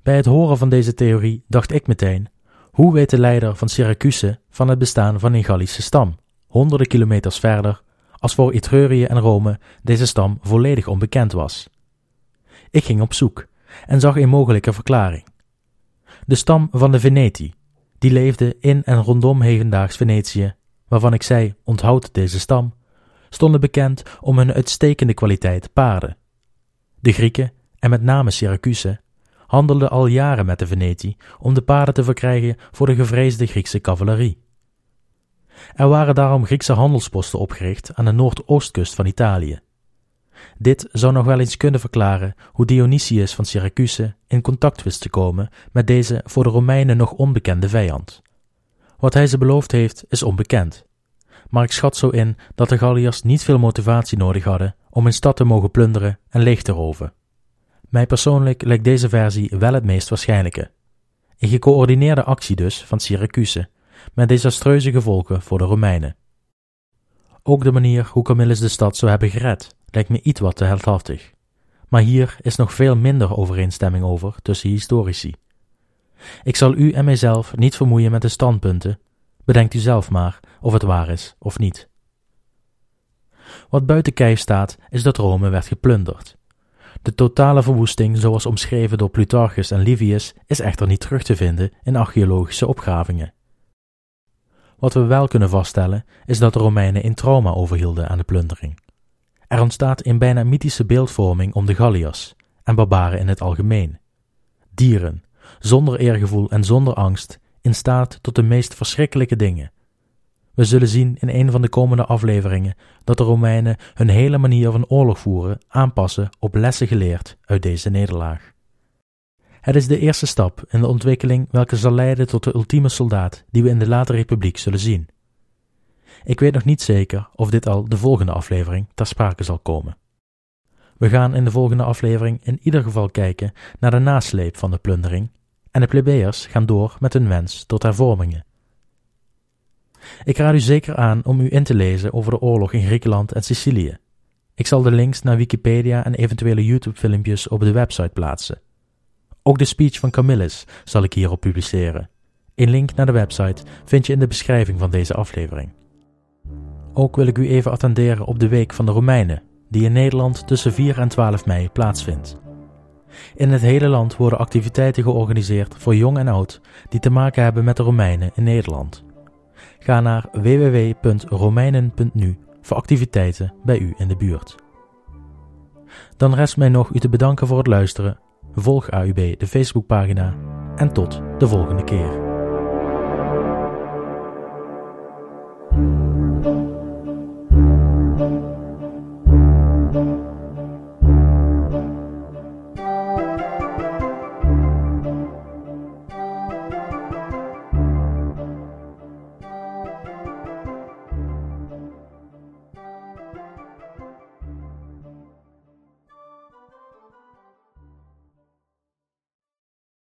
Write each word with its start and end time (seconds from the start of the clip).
Bij 0.03 0.17
het 0.17 0.25
horen 0.25 0.59
van 0.59 0.69
deze 0.69 0.95
theorie 0.95 1.45
dacht 1.47 1.73
ik 1.73 1.87
meteen: 1.87 2.29
hoe 2.71 2.93
weet 2.93 3.11
de 3.11 3.19
leider 3.19 3.57
van 3.57 3.69
Syracuse 3.69 4.41
van 4.51 4.69
het 4.69 4.79
bestaan 4.79 5.21
van 5.21 5.33
een 5.33 5.45
Gallische 5.45 5.83
stam, 5.83 6.17
honderden 6.47 6.87
kilometers 6.87 7.39
verder, 7.39 7.83
als 8.13 8.35
voor 8.35 8.53
Etrurië 8.53 9.05
en 9.05 9.19
Rome 9.19 9.61
deze 9.83 10.07
stam 10.07 10.39
volledig 10.43 10.87
onbekend 10.87 11.33
was? 11.33 11.69
Ik 12.71 12.85
ging 12.85 13.01
op 13.01 13.15
zoek 13.15 13.47
en 13.87 14.01
zag 14.01 14.17
een 14.17 14.29
mogelijke 14.29 14.73
verklaring. 14.73 15.25
De 16.27 16.35
stam 16.35 16.69
van 16.73 16.93
de 16.93 17.01
Veneti, 17.01 17.55
die 17.99 18.11
leefde 18.11 18.57
in 18.61 18.85
en 18.85 19.03
rondom 19.03 19.41
hedendaags 19.41 19.97
Venetië, 19.97 20.55
waarvan 20.89 21.13
ik 21.13 21.23
zei: 21.23 21.55
onthoud 21.65 22.15
deze 22.15 22.41
stam, 22.41 22.75
stonden 23.29 23.61
bekend 23.61 24.03
om 24.21 24.39
hun 24.39 24.53
uitstekende 24.53 25.15
kwaliteit 25.15 25.73
paarden. 25.73 26.17
De 27.01 27.13
Grieken, 27.13 27.53
en 27.79 27.91
met 27.91 28.03
name 28.03 28.31
Syracuse, 28.31 29.01
handelden 29.47 29.91
al 29.91 30.07
jaren 30.07 30.47
met 30.47 30.59
de 30.59 30.67
Veneti 30.67 31.17
om 31.39 31.55
de 31.55 31.63
paarden 31.63 31.95
te 31.95 32.05
verkrijgen 32.05 32.57
voor 32.71 32.87
de 32.87 32.95
gevreesde 32.95 33.47
Griekse 33.47 33.81
cavalerie. 33.81 34.43
Er 35.75 35.89
waren 35.89 36.15
daarom 36.15 36.45
Griekse 36.45 36.73
handelsposten 36.73 37.39
opgericht 37.39 37.95
aan 37.95 38.05
de 38.05 38.13
noordoostkust 38.13 38.95
van 38.95 39.07
Italië. 39.07 39.61
Dit 40.59 40.89
zou 40.93 41.13
nog 41.13 41.25
wel 41.25 41.41
eens 41.41 41.57
kunnen 41.57 41.81
verklaren 41.81 42.35
hoe 42.53 42.67
Dionysius 42.67 43.35
van 43.35 43.45
Syracuse 43.45 44.15
in 44.27 44.41
contact 44.41 44.83
wist 44.83 45.01
te 45.01 45.11
komen 45.11 45.49
met 45.73 45.87
deze 45.87 46.21
voor 46.25 46.43
de 46.43 46.51
Romeinen 46.51 46.97
nog 46.97 47.13
onbekende 47.13 47.69
vijand. 47.69 48.23
Wat 48.99 49.15
hij 49.15 49.27
ze 49.27 49.39
beloofd 49.39 49.73
heeft, 49.73 50.05
is 50.09 50.23
onbekend. 50.23 50.87
Maar 51.51 51.65
ik 51.65 51.73
schat 51.73 51.97
zo 51.97 52.09
in 52.09 52.37
dat 52.55 52.69
de 52.69 52.79
Galliërs 52.79 53.23
niet 53.23 53.43
veel 53.43 53.59
motivatie 53.59 54.19
nodig 54.19 54.45
hadden 54.45 54.75
om 54.91 55.07
een 55.07 55.13
stad 55.13 55.37
te 55.37 55.45
mogen 55.45 55.71
plunderen 55.71 56.19
en 56.29 56.43
leeg 56.43 56.63
te 56.63 56.73
roven. 56.73 57.13
Mij 57.89 58.07
persoonlijk 58.07 58.63
lijkt 58.63 58.85
deze 58.85 59.09
versie 59.09 59.57
wel 59.59 59.73
het 59.73 59.85
meest 59.85 60.09
waarschijnlijke. 60.09 60.71
Een 61.39 61.49
gecoördineerde 61.49 62.25
actie 62.25 62.57
dus 62.57 62.85
van 62.85 63.01
Syracuse, 63.01 63.69
met 64.15 64.29
desastreuze 64.29 64.91
gevolgen 64.91 65.43
voor 65.43 65.59
de 65.59 65.65
Romeinen. 65.65 66.17
Ook 67.43 67.65
de 67.65 67.73
manier 67.73 68.09
hoe 68.13 68.23
Camillus 68.23 68.61
de 68.61 68.69
stad 68.69 68.97
zou 68.97 69.11
hebben 69.11 69.31
gered, 69.31 69.77
lijkt 69.91 70.09
me 70.09 70.23
iets 70.23 70.41
wat 70.41 70.57
te 70.57 70.65
heldhaftig. 70.65 71.33
Maar 71.89 72.03
hier 72.03 72.37
is 72.41 72.57
nog 72.57 72.73
veel 72.75 72.97
minder 72.97 73.37
overeenstemming 73.37 74.05
over 74.05 74.35
tussen 74.43 74.71
historici. 74.71 75.35
Ik 76.43 76.57
zal 76.57 76.75
u 76.75 76.93
en 76.93 77.05
mijzelf 77.05 77.57
niet 77.57 77.77
vermoeien 77.77 78.11
met 78.11 78.23
de 78.23 78.29
standpunten, 78.29 79.01
bedenkt 79.45 79.75
u 79.75 79.79
zelf 79.79 80.11
maar 80.11 80.41
of 80.61 80.73
het 80.73 80.83
waar 80.83 81.09
is 81.09 81.35
of 81.39 81.59
niet. 81.59 81.89
Wat 83.69 83.87
buiten 83.87 84.13
kijf 84.13 84.39
staat, 84.39 84.79
is 84.89 85.03
dat 85.03 85.17
Rome 85.17 85.49
werd 85.49 85.67
geplunderd. 85.67 86.37
De 87.03 87.15
totale 87.15 87.63
verwoesting, 87.63 88.19
zoals 88.19 88.47
omschreven 88.47 88.99
door 88.99 89.11
Plutarchus 89.11 89.71
en 89.71 89.81
Livius, 89.81 90.35
is 90.47 90.61
echter 90.61 90.87
niet 90.87 91.01
terug 91.01 91.23
te 91.23 91.37
vinden 91.37 91.73
in 91.83 91.97
archeologische 91.97 92.67
opgravingen. 92.67 93.33
Wat 94.79 94.95
we 94.95 95.05
wel 95.05 95.29
kunnen 95.29 95.49
vaststellen, 95.49 96.05
is 96.25 96.39
dat 96.39 96.53
de 96.53 96.59
Romeinen 96.59 97.03
in 97.03 97.15
trauma 97.15 97.51
overhielden 97.51 98.09
aan 98.09 98.19
de 98.19 98.25
plundering. 98.25 98.81
Er 99.49 99.61
ontstaat 99.61 100.07
een 100.07 100.19
bijna 100.19 100.45
mythische 100.45 100.85
beeldvorming 100.85 101.55
om 101.55 101.67
de 101.67 101.75
Galliërs 101.75 102.35
en 102.63 102.75
barbaren 102.75 103.19
in 103.19 103.29
het 103.29 103.41
algemeen. 103.41 103.99
Dieren, 104.75 105.25
zonder 105.59 105.99
eergevoel 105.99 106.51
en 106.51 106.65
zonder 106.65 106.95
angst, 106.95 107.39
in 107.61 107.75
staat 107.75 108.19
tot 108.23 108.35
de 108.35 108.43
meest 108.43 108.75
verschrikkelijke 108.75 109.37
dingen. 109.37 109.73
We 110.55 110.65
zullen 110.65 110.89
zien 110.89 111.17
in 111.21 111.29
een 111.29 111.51
van 111.51 111.63
de 111.63 111.69
komende 111.69 112.05
afleveringen 112.05 112.75
dat 113.05 113.17
de 113.17 113.23
Romeinen 113.23 113.77
hun 113.95 114.09
hele 114.09 114.39
manier 114.39 114.71
van 114.71 114.87
oorlog 114.87 115.19
voeren 115.19 115.59
aanpassen 115.69 116.29
op 116.39 116.55
lessen 116.55 116.87
geleerd 116.87 117.37
uit 117.45 117.63
deze 117.63 117.91
nederlaag. 117.91 118.53
Het 119.61 119.77
is 119.77 119.87
de 119.87 119.99
eerste 119.99 120.27
stap 120.27 120.65
in 120.69 120.81
de 120.81 120.87
ontwikkeling 120.87 121.49
welke 121.51 121.77
zal 121.77 121.93
leiden 121.93 122.27
tot 122.27 122.45
de 122.45 122.55
ultieme 122.55 122.89
soldaat 122.89 123.45
die 123.51 123.63
we 123.63 123.69
in 123.69 123.79
de 123.79 123.89
late 123.89 124.13
republiek 124.13 124.57
zullen 124.57 124.79
zien. 124.79 125.09
Ik 126.29 126.41
weet 126.41 126.53
nog 126.53 126.65
niet 126.65 126.83
zeker 126.83 127.29
of 127.35 127.51
dit 127.51 127.67
al 127.67 127.89
de 127.89 127.97
volgende 127.97 128.33
aflevering 128.33 128.87
ter 128.95 129.07
sprake 129.07 129.45
zal 129.45 129.59
komen. 129.59 129.97
We 130.97 131.09
gaan 131.09 131.35
in 131.35 131.45
de 131.45 131.51
volgende 131.51 131.83
aflevering 131.83 132.41
in 132.43 132.59
ieder 132.63 132.83
geval 132.83 133.11
kijken 133.11 133.53
naar 133.79 133.91
de 133.91 133.99
nasleep 133.99 134.57
van 134.57 134.71
de 134.71 134.79
plundering 134.79 135.31
en 135.71 135.81
de 135.81 135.87
plebeiers 135.87 136.47
gaan 136.47 136.67
door 136.67 136.97
met 137.01 137.13
hun 137.13 137.29
wens 137.29 137.65
tot 137.65 137.83
hervormingen. 137.83 138.45
Ik 140.25 140.37
raad 140.37 140.55
u 140.55 140.61
zeker 140.61 140.97
aan 140.97 141.25
om 141.25 141.41
u 141.41 141.53
in 141.53 141.65
te 141.65 141.75
lezen 141.75 142.13
over 142.13 142.31
de 142.31 142.41
oorlog 142.41 142.73
in 142.73 142.87
Griekenland 142.87 143.33
en 143.33 143.43
Sicilië. 143.43 143.99
Ik 144.55 144.67
zal 144.67 144.83
de 144.83 144.91
links 144.91 145.23
naar 145.23 145.37
Wikipedia 145.37 146.05
en 146.05 146.15
eventuele 146.15 146.65
YouTube-filmpjes 146.65 147.49
op 147.49 147.61
de 147.61 147.73
website 147.73 148.11
plaatsen. 148.13 148.61
Ook 149.43 149.59
de 149.59 149.65
speech 149.65 149.99
van 149.99 150.11
Camillus 150.11 150.65
zal 150.85 151.03
ik 151.03 151.13
hierop 151.13 151.41
publiceren. 151.41 152.11
Een 152.55 152.71
link 152.71 152.95
naar 152.95 153.07
de 153.07 153.13
website 153.13 153.63
vind 153.85 154.07
je 154.07 154.13
in 154.13 154.19
de 154.19 154.27
beschrijving 154.27 154.79
van 154.79 154.91
deze 154.91 155.15
aflevering. 155.15 155.77
Ook 156.99 157.17
wil 157.17 157.27
ik 157.27 157.39
u 157.39 157.49
even 157.49 157.71
attenderen 157.71 158.27
op 158.27 158.39
de 158.39 158.49
Week 158.49 158.73
van 158.73 158.87
de 158.87 158.93
Romeinen, 158.93 159.43
die 159.69 159.85
in 159.85 159.93
Nederland 159.93 160.47
tussen 160.47 160.73
4 160.73 160.99
en 160.99 161.09
12 161.09 161.47
mei 161.47 161.71
plaatsvindt. 161.71 162.41
In 163.35 163.51
het 163.51 163.61
hele 163.61 163.89
land 163.89 164.17
worden 164.17 164.39
activiteiten 164.39 165.03
georganiseerd 165.03 165.75
voor 165.79 165.95
jong 165.95 166.19
en 166.19 166.29
oud 166.29 166.61
die 166.89 167.01
te 167.01 167.11
maken 167.11 167.43
hebben 167.43 167.65
met 167.65 167.77
de 167.77 167.83
Romeinen 167.83 168.31
in 168.35 168.43
Nederland. 168.43 169.05
Ga 169.79 170.01
naar 170.01 170.29
www.romeinen.nu 170.33 172.39
voor 172.61 172.77
activiteiten 172.77 173.55
bij 173.65 173.79
u 173.79 173.95
in 173.97 174.09
de 174.09 174.17
buurt. 174.17 174.55
Dan 176.17 176.35
rest 176.35 176.57
mij 176.57 176.69
nog 176.69 176.95
u 176.95 176.99
te 176.99 177.09
bedanken 177.09 177.47
voor 177.47 177.59
het 177.59 177.67
luisteren. 177.67 178.19
Volg 178.55 178.91
AUB 178.91 179.39
de 179.39 179.47
Facebookpagina 179.47 180.35
en 180.77 180.93
tot 180.93 181.23
de 181.39 181.49
volgende 181.49 181.85
keer. 181.85 182.28